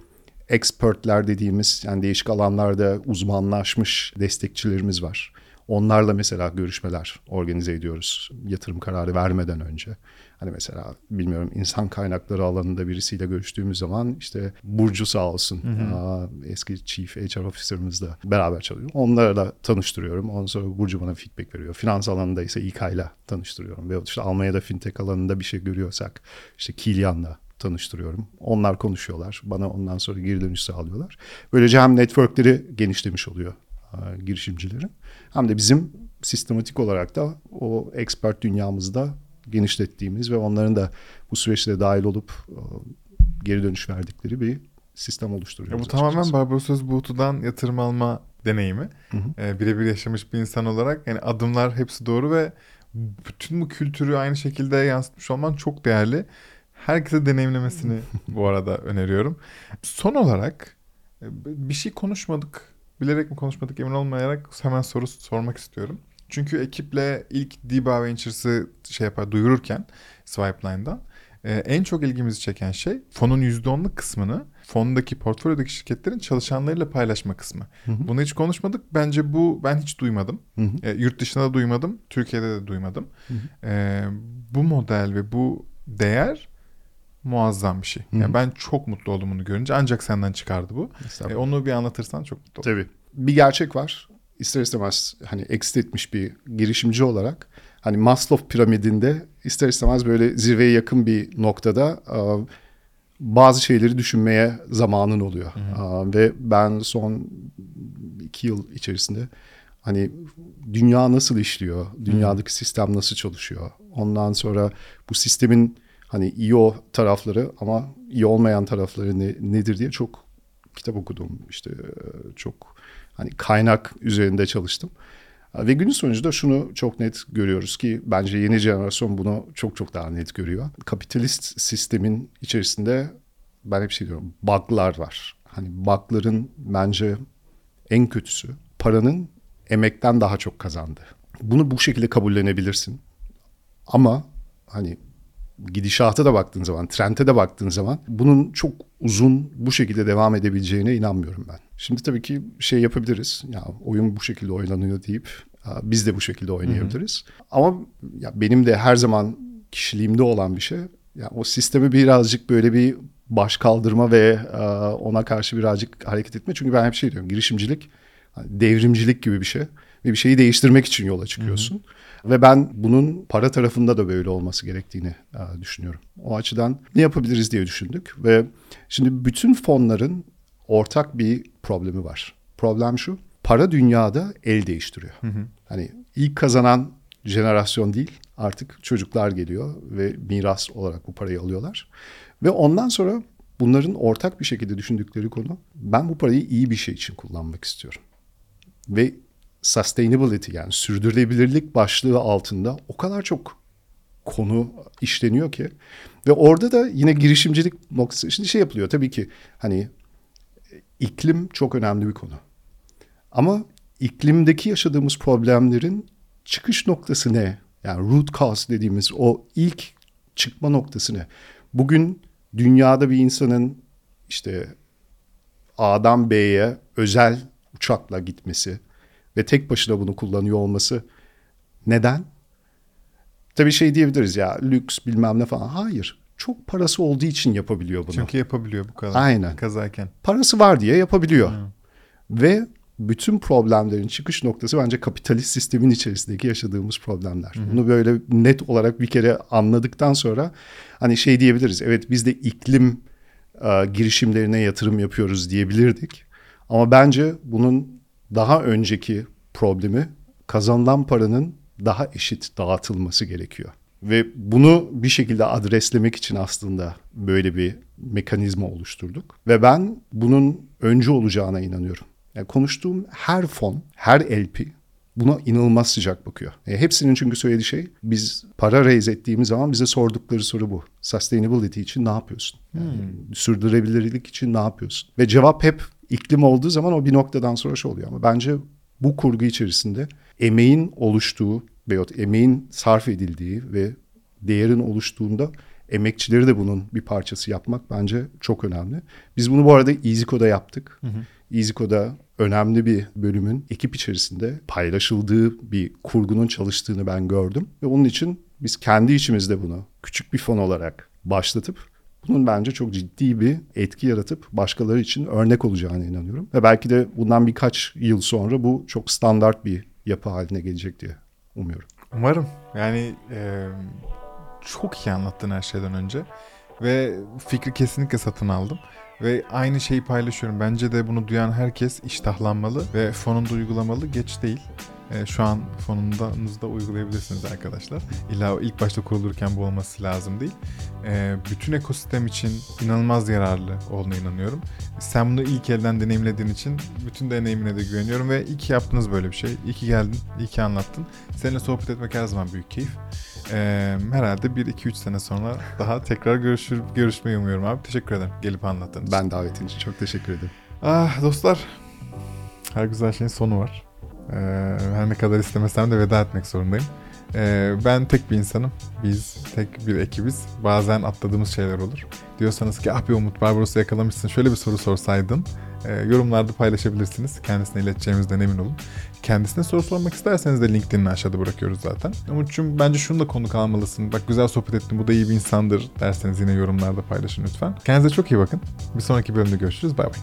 expertler 0.50 1.28
dediğimiz 1.28 1.84
yani 1.86 2.02
değişik 2.02 2.30
alanlarda 2.30 3.00
uzmanlaşmış 3.06 4.14
destekçilerimiz 4.20 5.04
var. 5.04 5.34
Onlarla 5.68 6.14
mesela 6.14 6.50
görüşmeler 6.50 7.20
organize 7.28 7.74
ediyoruz 7.74 8.30
yatırım 8.48 8.80
kararı 8.80 9.16
vermeden 9.16 9.62
önce. 9.62 9.98
Hani 10.38 10.52
mesela 10.52 10.96
bilmiyorum 11.12 11.52
insan 11.56 11.88
kaynakları 11.88 12.44
alanında 12.44 12.88
birisiyle 12.88 13.26
görüştüğümüz 13.26 13.78
zaman 13.78 14.16
işte 14.20 14.54
Burcu 14.64 15.06
sağ 15.06 15.32
olsun 15.32 15.64
hı 15.64 15.68
hı. 15.68 16.30
eski 16.46 16.86
Chief 16.86 17.16
HR 17.16 17.44
Officer'ımızla 17.44 18.18
beraber 18.24 18.62
çalışıyor. 18.62 18.90
Onlara 18.94 19.36
da 19.36 19.54
tanıştırıyorum. 19.64 20.30
Ondan 20.30 20.46
sonra 20.46 20.78
Burcu 20.78 21.02
bana 21.02 21.14
feedback 21.14 21.56
veriyor. 21.56 21.74
Finans 21.74 22.10
alanında 22.10 22.44
ise 22.44 22.62
İK'yla 22.62 23.12
tanıştırıyorum. 23.28 23.90
Ve 23.90 24.00
işte 24.06 24.22
Almanya'da 24.22 24.62
fintech 24.62 25.00
alanında 25.00 25.40
bir 25.40 25.46
şey 25.46 25.64
görüyorsak 25.64 26.22
işte 26.58 26.74
Kilian'la 26.74 27.40
tanıştırıyorum. 27.60 28.28
Onlar 28.40 28.78
konuşuyorlar. 28.78 29.42
Bana 29.44 29.70
ondan 29.70 29.98
sonra 29.98 30.20
geri 30.20 30.42
dönüş 30.42 30.62
sağlıyorlar. 30.62 31.18
Böylece 31.54 31.80
hem 31.80 31.96
networkleri 31.96 32.66
genişlemiş 32.76 33.28
oluyor 33.28 33.54
girişimcilerin. 34.26 34.92
Hem 35.34 35.50
de 35.50 35.58
bizim 35.58 35.92
sistematik 36.22 36.80
olarak 36.80 37.16
da 37.16 37.36
o 37.52 37.92
expert 37.94 38.42
dünyamızda 38.42 39.16
genişlettiğimiz 39.50 40.32
ve 40.32 40.38
onların 40.38 40.76
da 40.76 40.92
bu 41.32 41.36
süreçte 41.36 41.80
dahil 41.80 42.04
olup 42.04 42.32
geri 43.44 43.64
dönüş 43.64 43.90
verdikleri 43.90 44.42
bir 44.42 44.60
sistem 44.96 45.34
oluşturuyoruz. 45.34 45.80
Ya 45.80 45.86
bu 45.86 45.88
tamamen 45.88 46.34
Barbaros 46.34 46.82
Buğutu'dan 46.82 47.42
yatırım 47.42 47.80
alma 47.80 48.22
deneyimi. 48.46 48.90
Hı 49.10 49.18
hı. 49.18 49.42
E, 49.42 49.60
birebir 49.60 49.86
yaşamış 49.86 50.34
bir 50.34 50.40
insan 50.40 50.66
olarak 50.66 51.08
yani 51.08 51.20
adımlar 51.20 51.76
hepsi 51.76 52.06
doğru 52.06 52.32
ve 52.32 52.54
bütün 52.94 53.62
bu 53.62 53.68
kültürü 53.68 54.16
aynı 54.16 54.36
şekilde 54.36 54.76
yansıtmış 54.76 55.32
olman 55.32 55.54
çok 55.54 55.86
değerli. 55.86 56.26
Herkese 56.86 57.26
deneyimlemesini 57.26 58.00
bu 58.28 58.48
arada 58.48 58.78
öneriyorum. 58.78 59.40
Son 59.82 60.16
olarak 60.16 60.76
e, 61.22 61.26
bir 61.46 61.74
şey 61.74 61.92
konuşmadık. 61.92 62.62
Bilerek 63.02 63.32
mi 63.32 63.38
konuşmadık 63.38 63.80
emin 63.80 63.92
olmayarak 63.92 64.50
hemen 64.62 64.82
soru 64.82 65.08
sormak 65.08 65.58
istiyorum. 65.58 66.00
Çünkü 66.30 66.62
ekiple 66.62 67.24
ilk 67.30 67.70
Diba 67.70 68.04
Ventures'ı 68.04 68.70
şey 68.90 69.06
yapar 69.06 69.32
duyururken 69.32 69.86
Swipeline'dan 70.26 71.02
e, 71.44 71.54
en 71.54 71.84
çok 71.84 72.04
ilgimizi 72.04 72.40
çeken 72.40 72.72
şey 72.72 73.00
fonun 73.12 73.42
%10'luk 73.42 73.96
kısmını 73.96 74.46
fondaki 74.64 75.20
portföydeki 75.20 75.74
şirketlerin 75.74 76.20
çalışanlarıyla 76.20 76.90
paylaşma 76.90 77.34
kısmı. 77.38 77.68
Hı 77.86 77.92
hı. 77.92 78.08
Bunu 78.08 78.22
hiç 78.22 78.34
konuşmadık. 78.34 78.94
Bence 78.94 79.34
bu 79.34 79.62
ben 79.64 79.78
hiç 79.78 80.00
duymadım. 80.00 80.42
Hı 80.56 80.62
hı. 80.62 80.72
E, 80.84 80.92
yurt 80.92 81.20
dışında 81.20 81.44
da 81.44 81.54
duymadım. 81.54 81.98
Türkiye'de 82.10 82.62
de 82.62 82.68
duymadım. 82.68 83.08
Hı 83.28 83.34
hı. 83.34 83.68
E, 83.70 84.04
bu 84.52 84.64
model 84.64 85.14
ve 85.16 85.32
bu 85.32 85.66
değer 85.88 86.55
muazzam 87.26 87.82
bir 87.82 87.88
şey. 87.88 88.04
Yani 88.14 88.34
ben 88.34 88.50
çok 88.50 88.88
mutlu 88.88 89.12
oldum 89.12 89.32
bunu 89.32 89.44
görünce. 89.44 89.74
Ancak 89.74 90.04
senden 90.04 90.32
çıkardı 90.32 90.76
bu. 90.76 90.90
E, 91.30 91.36
onu 91.36 91.66
bir 91.66 91.72
anlatırsan 91.72 92.24
çok 92.24 92.40
mutlu 92.40 92.62
olurum. 92.62 92.86
Tabii. 92.86 92.90
Bir 93.14 93.36
gerçek 93.36 93.76
var. 93.76 94.10
İster 94.40 94.62
istemez 94.62 95.16
hani 95.26 95.42
exit 95.42 95.78
etmiş 95.78 96.14
bir 96.14 96.34
girişimci 96.58 97.04
olarak 97.04 97.48
hani 97.82 97.98
Maslow 97.98 98.48
piramidinde 98.48 99.26
ister 99.44 99.68
istemez 99.68 100.06
böyle 100.06 100.38
zirveye 100.38 100.72
yakın 100.72 101.06
bir 101.06 101.42
noktada 101.42 102.00
bazı 103.20 103.62
şeyleri 103.62 103.98
düşünmeye 103.98 104.60
zamanın 104.70 105.20
oluyor. 105.20 105.52
Hı 105.52 106.14
Ve 106.14 106.32
ben 106.40 106.80
son 106.80 107.28
iki 108.22 108.48
yıl 108.48 108.72
içerisinde 108.72 109.28
hani 109.82 110.12
dünya 110.74 111.12
nasıl 111.12 111.38
işliyor, 111.38 111.86
dünyadaki 112.06 112.50
hı. 112.50 112.54
sistem 112.54 112.96
nasıl 112.96 113.16
çalışıyor, 113.16 113.72
ondan 113.92 114.34
sonra 114.34 114.72
bu 115.10 115.14
sistemin 115.14 115.78
hani 116.16 116.30
iyi 116.30 116.56
o 116.56 116.76
tarafları 116.94 117.52
ama 117.60 117.86
iyi 118.10 118.26
olmayan 118.26 118.66
tarafları 118.66 119.20
ne, 119.20 119.36
nedir 119.40 119.78
diye 119.78 119.92
çok 119.92 120.26
kitap 120.76 120.96
okudum. 120.96 121.40
İşte 121.50 121.72
çok 122.36 122.76
hani 123.14 123.30
kaynak 123.30 123.94
üzerinde 124.02 124.46
çalıştım. 124.46 124.90
Ve 125.56 125.74
günün 125.74 125.92
sonucunda 125.92 126.32
şunu 126.32 126.72
çok 126.76 127.00
net 127.00 127.24
görüyoruz 127.30 127.78
ki 127.78 128.02
bence 128.06 128.38
yeni 128.38 128.58
jenerasyon 128.58 129.18
bunu 129.18 129.46
çok 129.54 129.76
çok 129.76 129.94
daha 129.94 130.10
net 130.10 130.34
görüyor. 130.34 130.70
Kapitalist 130.86 131.62
sistemin 131.62 132.32
içerisinde 132.42 133.12
ben 133.66 133.82
hep 133.82 133.92
şey 133.92 134.08
diyorum 134.08 134.34
bug'lar 134.44 134.98
var. 134.98 135.36
Hani 135.44 135.68
bug'ların 135.72 136.52
bence 136.58 137.18
en 137.90 138.08
kötüsü 138.08 138.50
paranın 138.80 139.30
emekten 139.70 140.22
daha 140.22 140.38
çok 140.38 140.60
kazandı. 140.60 141.02
Bunu 141.42 141.72
bu 141.72 141.80
şekilde 141.80 142.10
kabullenebilirsin. 142.10 143.02
Ama 143.88 144.24
hani 144.68 144.98
gidişata 145.74 146.26
da 146.26 146.34
baktığın 146.34 146.64
zaman, 146.64 146.88
trende 146.88 147.28
de 147.28 147.36
baktığın 147.36 147.70
zaman 147.70 148.00
bunun 148.08 148.52
çok 148.52 148.74
uzun 149.00 149.52
bu 149.56 149.72
şekilde 149.72 150.08
devam 150.08 150.36
edebileceğine 150.36 150.96
inanmıyorum 150.96 151.46
ben. 151.50 151.60
Şimdi 151.78 152.04
tabii 152.04 152.22
ki 152.22 152.42
şey 152.60 152.80
yapabiliriz. 152.80 153.44
Ya 153.50 153.64
oyun 153.86 154.16
bu 154.16 154.22
şekilde 154.22 154.52
oynanıyor 154.52 155.04
deyip 155.04 155.30
biz 155.84 156.08
de 156.08 156.16
bu 156.16 156.22
şekilde 156.22 156.52
oynayabiliriz. 156.52 157.24
Hı 157.26 157.32
hı. 157.32 157.60
Ama 157.60 157.78
ya 158.20 158.32
benim 158.36 158.66
de 158.66 158.78
her 158.78 158.96
zaman 158.96 159.38
kişiliğimde 159.72 160.24
olan 160.24 160.56
bir 160.56 160.62
şey. 160.62 160.80
Ya 161.16 161.30
o 161.36 161.44
sistemi 161.44 161.92
birazcık 161.92 162.50
böyle 162.50 162.74
bir 162.74 162.96
baş 163.30 163.58
kaldırma 163.58 164.12
ve 164.12 164.40
ona 165.00 165.26
karşı 165.26 165.58
birazcık 165.58 166.08
hareket 166.08 166.36
etme. 166.36 166.54
Çünkü 166.54 166.74
ben 166.74 166.86
hep 166.86 166.94
şey 166.94 167.12
diyorum 167.12 167.30
girişimcilik 167.30 167.90
hani 168.32 168.60
devrimcilik 168.60 169.24
gibi 169.24 169.40
bir 169.40 169.46
şey. 169.46 169.62
Ve 170.06 170.12
bir 170.12 170.16
şeyi 170.16 170.38
değiştirmek 170.38 170.86
için 170.86 171.06
yola 171.06 171.26
çıkıyorsun. 171.26 171.76
Hı 171.76 171.80
hı. 171.80 171.84
Ve 172.26 172.42
ben 172.42 172.70
bunun 172.74 173.26
para 173.30 173.52
tarafında 173.52 173.98
da 173.98 174.08
böyle 174.08 174.30
olması 174.30 174.66
gerektiğini 174.66 175.16
e, 175.34 175.62
düşünüyorum. 175.62 176.00
O 176.24 176.36
açıdan 176.36 176.80
ne 176.96 177.02
yapabiliriz 177.02 177.52
diye 177.52 177.64
düşündük 177.66 178.16
ve 178.24 178.46
şimdi 178.90 179.26
bütün 179.26 179.54
fonların 179.54 180.24
ortak 180.68 181.18
bir 181.18 181.44
problemi 181.64 182.04
var. 182.04 182.36
Problem 182.58 183.00
şu, 183.00 183.18
para 183.44 183.72
dünyada 183.72 184.34
el 184.44 184.66
değiştiriyor. 184.66 185.14
Hı 185.22 185.28
hı. 185.28 185.48
Hani 185.66 185.92
ilk 186.16 186.36
kazanan 186.36 186.92
jenerasyon 187.26 187.94
değil, 187.94 188.12
artık 188.38 188.84
çocuklar 188.84 189.32
geliyor 189.32 189.76
ve 189.84 190.16
miras 190.30 190.70
olarak 190.72 191.08
bu 191.08 191.14
parayı 191.14 191.42
alıyorlar. 191.42 191.90
Ve 192.44 192.50
ondan 192.50 192.90
sonra 192.90 193.24
bunların 193.60 193.96
ortak 193.96 194.40
bir 194.40 194.46
şekilde 194.46 194.78
düşündükleri 194.78 195.30
konu, 195.30 195.58
ben 195.76 196.10
bu 196.10 196.18
parayı 196.18 196.42
iyi 196.42 196.70
bir 196.70 196.76
şey 196.76 196.94
için 196.94 197.16
kullanmak 197.16 197.64
istiyorum. 197.64 198.02
Ve 198.90 199.14
sustainability 199.66 200.52
yani 200.56 200.72
sürdürülebilirlik 200.72 201.76
başlığı 201.76 202.20
altında 202.20 202.78
o 202.88 202.98
kadar 202.98 203.22
çok 203.22 203.58
konu 204.26 204.74
işleniyor 205.02 205.52
ki 205.52 205.70
ve 206.28 206.32
orada 206.32 206.72
da 206.72 206.88
yine 206.88 207.14
girişimcilik 207.14 207.92
noktası 207.92 208.32
şimdi 208.32 208.50
şey 208.50 208.60
yapılıyor 208.60 208.90
tabii 208.90 209.10
ki 209.10 209.30
hani 209.58 209.90
iklim 211.00 211.48
çok 211.48 211.76
önemli 211.76 212.08
bir 212.08 212.14
konu. 212.14 212.34
Ama 213.32 213.66
iklimdeki 214.00 214.70
yaşadığımız 214.70 215.20
problemlerin 215.20 216.10
çıkış 216.46 216.88
noktası 216.88 217.34
ne? 217.34 217.58
Yani 217.84 218.12
root 218.12 218.40
cause 218.40 218.74
dediğimiz 218.74 219.10
o 219.18 219.46
ilk 219.56 219.84
çıkma 220.36 220.70
noktası 220.70 221.14
ne? 221.14 221.28
Bugün 221.74 222.22
dünyada 222.58 223.10
bir 223.10 223.18
insanın 223.18 223.78
işte 224.30 224.76
A'dan 225.78 226.30
B'ye 226.30 226.78
özel 226.98 227.40
uçakla 227.76 228.20
gitmesi, 228.20 228.80
ve 229.38 229.46
tek 229.46 229.70
başına 229.70 230.00
bunu 230.00 230.16
kullanıyor 230.16 230.58
olması 230.58 231.04
neden? 231.88 232.24
Tabii 233.56 233.72
şey 233.72 233.96
diyebiliriz 233.96 234.36
ya 234.36 234.58
lüks 234.62 235.00
bilmem 235.06 235.40
ne 235.40 235.46
falan. 235.46 235.68
Hayır. 235.68 236.20
Çok 236.38 236.68
parası 236.68 237.04
olduğu 237.04 237.26
için 237.26 237.54
yapabiliyor 237.54 238.04
bunu. 238.04 238.16
Çünkü 238.16 238.38
yapabiliyor 238.38 238.86
bu 238.90 238.94
kadar. 238.94 239.22
Aynen. 239.22 239.56
Kazayken. 239.56 240.10
Parası 240.24 240.60
var 240.60 240.80
diye 240.80 240.96
yapabiliyor. 240.96 241.50
Hmm. 241.50 242.42
Ve 242.42 242.68
bütün 243.00 243.40
problemlerin 243.40 244.08
çıkış 244.08 244.44
noktası 244.44 244.78
bence 244.78 245.00
kapitalist 245.00 245.50
sistemin 245.50 245.90
içerisindeki 245.90 246.48
yaşadığımız 246.48 247.00
problemler. 247.00 247.52
Hı 247.56 247.72
Bunu 247.72 247.88
böyle 247.88 248.22
net 248.30 248.70
olarak 248.70 249.00
bir 249.00 249.08
kere 249.08 249.38
anladıktan 249.52 250.14
sonra 250.14 250.52
hani 251.00 251.18
şey 251.18 251.40
diyebiliriz. 251.40 251.82
Evet 251.82 252.10
biz 252.10 252.26
de 252.26 252.32
iklim 252.32 253.02
e, 253.62 253.86
girişimlerine 253.86 254.60
yatırım 254.60 255.00
yapıyoruz 255.00 255.50
diyebilirdik. 255.50 256.26
Ama 256.70 256.92
bence 256.92 257.36
bunun 257.44 257.95
daha 258.36 258.64
önceki 258.64 259.26
problemi 259.54 260.10
kazanılan 260.48 261.08
paranın 261.08 261.56
daha 261.86 262.08
eşit 262.14 262.58
dağıtılması 262.58 263.26
gerekiyor. 263.26 263.70
Ve 264.04 264.26
bunu 264.36 264.90
bir 264.92 265.10
şekilde 265.10 265.46
adreslemek 265.46 266.16
için 266.16 266.36
aslında 266.36 266.96
böyle 267.14 267.56
bir 267.56 267.76
mekanizma 267.98 268.68
oluşturduk. 268.68 269.40
Ve 269.48 269.62
ben 269.62 270.02
bunun 270.14 270.62
öncü 270.82 271.12
olacağına 271.12 271.60
inanıyorum. 271.60 272.04
Yani 272.36 272.48
konuştuğum 272.48 273.06
her 273.10 273.48
fon, 273.48 273.84
her 273.96 274.22
LP 274.22 274.68
buna 275.16 275.38
inanılmaz 275.46 275.92
sıcak 275.92 276.26
bakıyor. 276.26 276.54
E, 276.68 276.78
hepsinin 276.78 277.16
çünkü 277.16 277.36
söylediği 277.36 277.64
şey 277.64 277.88
biz 278.04 278.46
para 278.58 278.86
raise 278.86 279.12
ettiğimiz 279.12 279.48
zaman 279.48 279.72
bize 279.72 279.86
sordukları 279.86 280.44
soru 280.44 280.72
bu. 280.72 280.84
Sustainability 281.02 281.82
için 281.82 282.06
ne 282.06 282.10
yapıyorsun? 282.10 282.60
Yani 282.74 282.92
hmm. 282.92 283.36
Sürdürülebilirlik 283.36 284.28
için 284.28 284.54
ne 284.54 284.58
yapıyorsun? 284.58 285.10
Ve 285.20 285.28
cevap 285.28 285.64
hep 285.64 285.84
iklim 286.10 286.44
olduğu 286.44 286.70
zaman 286.70 286.94
o 286.94 287.06
bir 287.06 287.14
noktadan 287.14 287.56
sonra 287.56 287.76
şey 287.76 287.92
oluyor. 287.92 288.08
Ama 288.08 288.24
bence 288.24 288.56
bu 289.02 289.16
kurgu 289.16 289.46
içerisinde 289.46 290.08
emeğin 290.40 290.94
oluştuğu 290.96 291.64
veyahut 291.90 292.20
emeğin 292.20 292.68
sarf 292.72 293.08
edildiği 293.08 293.64
ve 293.74 293.92
değerin 294.42 294.80
oluştuğunda 294.80 295.52
emekçileri 295.90 296.48
de 296.48 296.58
bunun 296.58 296.84
bir 296.94 297.02
parçası 297.02 297.52
yapmak 297.52 297.92
bence 297.92 298.26
çok 298.40 298.64
önemli. 298.64 299.02
Biz 299.38 299.52
bunu 299.52 299.66
bu 299.66 299.74
arada 299.74 299.92
EasyCo'da 299.92 300.48
yaptık. 300.48 300.98
Hı 301.02 301.08
hı. 301.08 301.58
EasyCo'da 301.58 302.18
önemli 302.38 302.86
bir 302.86 303.08
bölümün 303.16 303.66
ekip 303.70 303.96
içerisinde 303.96 304.60
paylaşıldığı 304.68 305.72
bir 305.72 305.94
kurgunun 306.04 306.48
çalıştığını 306.48 307.08
ben 307.08 307.28
gördüm. 307.28 307.68
Ve 307.84 307.88
onun 307.88 308.04
için 308.04 308.40
biz 308.62 308.78
kendi 308.78 309.14
içimizde 309.14 309.64
bunu 309.64 309.86
küçük 310.04 310.34
bir 310.34 310.38
fon 310.38 310.58
olarak 310.58 311.10
başlatıp 311.26 311.95
bunun 312.28 312.48
bence 312.48 312.72
çok 312.72 312.94
ciddi 312.94 313.40
bir 313.40 313.58
etki 313.76 314.08
yaratıp 314.08 314.48
başkaları 314.52 315.00
için 315.00 315.26
örnek 315.26 315.66
olacağına 315.66 316.06
inanıyorum. 316.06 316.50
Ve 316.54 316.64
belki 316.64 316.90
de 316.90 317.08
bundan 317.16 317.48
birkaç 317.48 317.94
yıl 317.96 318.22
sonra 318.22 318.64
bu 318.64 318.84
çok 318.88 319.12
standart 319.12 319.66
bir 319.66 319.88
yapı 320.06 320.30
haline 320.30 320.62
gelecek 320.62 321.00
diye 321.00 321.16
umuyorum. 321.56 321.88
Umarım. 322.14 322.48
Yani 322.76 323.16
e, 323.32 323.68
çok 324.62 325.08
iyi 325.08 325.12
anlattın 325.12 325.52
her 325.52 325.62
şeyden 325.62 325.94
önce. 325.94 326.22
Ve 326.82 327.20
fikri 327.48 327.74
kesinlikle 327.74 328.18
satın 328.18 328.48
aldım. 328.48 328.80
Ve 329.22 329.44
aynı 329.52 329.80
şeyi 329.80 330.04
paylaşıyorum. 330.04 330.60
Bence 330.60 330.92
de 330.92 331.08
bunu 331.08 331.28
duyan 331.28 331.52
herkes 331.52 332.04
iştahlanmalı 332.04 332.84
ve 332.94 333.12
fonunda 333.12 333.54
uygulamalı. 333.54 334.08
Geç 334.08 334.42
değil. 334.42 334.62
E, 335.12 335.26
şu 335.26 335.44
an 335.44 335.60
fonunuzda 335.88 336.68
uygulayabilirsiniz 336.68 337.46
arkadaşlar. 337.46 338.02
İlla 338.32 338.62
ilk 338.62 338.82
başta 338.82 339.02
kurulurken 339.02 339.50
bu 339.56 339.66
olması 339.66 340.04
lazım 340.04 340.40
değil. 340.40 340.52
E, 341.06 341.36
bütün 341.52 341.74
ekosistem 341.74 342.28
için 342.28 342.52
inanılmaz 342.82 343.30
yararlı 343.30 343.76
olduğuna 343.92 344.16
inanıyorum. 344.16 344.62
Sen 345.00 345.32
bunu 345.32 345.42
ilk 345.42 345.70
elden 345.70 346.02
deneyimlediğin 346.02 346.50
için 346.50 346.80
bütün 347.06 347.32
deneyimine 347.32 347.76
de 347.76 347.84
güveniyorum 347.84 348.30
ve 348.30 348.46
iyi 348.46 348.58
ki 348.58 348.74
yaptınız 348.74 349.12
böyle 349.12 349.32
bir 349.32 349.36
şey. 349.36 349.58
İyi 349.66 349.74
ki 349.74 349.86
geldin, 349.86 350.20
iyi 350.40 350.48
ki 350.48 350.62
anlattın. 350.62 351.06
Seninle 351.38 351.60
sohbet 351.60 351.90
etmek 351.90 352.16
her 352.16 352.26
zaman 352.26 352.54
büyük 352.54 352.72
keyif. 352.72 352.98
Ee, 353.52 353.98
herhalde 354.12 354.48
1-2-3 354.48 354.96
sene 354.96 355.20
sonra 355.20 355.56
daha 355.80 356.02
tekrar 356.02 356.36
görüşür, 356.36 356.82
görüşmeyi 356.96 357.38
umuyorum 357.38 357.66
abi. 357.66 357.84
Teşekkür 357.84 358.16
ederim 358.16 358.32
gelip 358.42 358.66
anlattığın 358.66 359.02
için. 359.02 359.12
Ben 359.12 359.32
davetin 359.32 359.66
için 359.66 359.80
çok 359.80 360.00
teşekkür 360.00 360.34
ederim. 360.34 360.52
Ah 360.82 361.22
dostlar, 361.22 361.60
her 362.74 362.86
güzel 362.86 363.12
şeyin 363.12 363.30
sonu 363.30 363.60
var. 363.60 363.84
Ee, 364.34 364.78
her 364.96 365.10
ne 365.10 365.16
kadar 365.16 365.40
istemesem 365.40 365.92
de 365.92 366.00
veda 366.00 366.22
etmek 366.22 366.48
zorundayım. 366.48 366.86
Ee, 367.36 367.74
ben 367.86 368.06
tek 368.06 368.32
bir 368.32 368.38
insanım. 368.38 368.72
Biz 369.04 369.38
tek 369.56 369.88
bir 369.88 369.96
ekibiz. 369.96 370.46
Bazen 370.64 371.02
atladığımız 371.02 371.50
şeyler 371.50 371.78
olur. 371.80 372.08
Diyorsanız 372.40 372.80
ki 372.80 372.92
ah 372.92 373.10
bir 373.10 373.14
Umut 373.14 373.42
Barbaros'u 373.42 373.80
yakalamışsın. 373.80 374.28
Şöyle 374.28 374.52
bir 374.52 374.56
soru 374.56 374.78
sorsaydın. 374.78 375.46
E, 375.88 375.94
yorumlarda 375.94 376.52
paylaşabilirsiniz. 376.52 377.42
Kendisine 377.42 377.84
ileteceğimizden 377.84 378.40
emin 378.40 378.58
olun. 378.58 378.74
Kendisine 379.24 379.64
soru 379.64 379.84
sormak 379.84 380.14
isterseniz 380.14 380.62
de 380.62 380.74
LinkedIn'ini 380.74 381.10
aşağıda 381.10 381.40
bırakıyoruz 381.40 381.82
zaten. 381.82 382.14
Umut'cum 382.32 382.80
bence 382.80 383.00
şunu 383.00 383.20
da 383.20 383.28
konu 383.28 383.48
kalmalısın. 383.48 384.12
Bak 384.12 384.22
güzel 384.28 384.48
sohbet 384.48 384.74
ettin 384.74 385.00
bu 385.00 385.08
da 385.08 385.14
iyi 385.14 385.30
bir 385.30 385.34
insandır 385.34 385.90
derseniz 386.00 386.40
yine 386.40 386.52
yorumlarda 386.52 387.02
paylaşın 387.02 387.44
lütfen. 387.44 387.76
Kendinize 387.86 388.16
çok 388.16 388.32
iyi 388.32 388.40
bakın. 388.40 388.62
Bir 388.96 389.02
sonraki 389.02 389.36
bölümde 389.36 389.56
görüşürüz. 389.56 389.98
Bay 389.98 390.06
bay. 390.06 390.20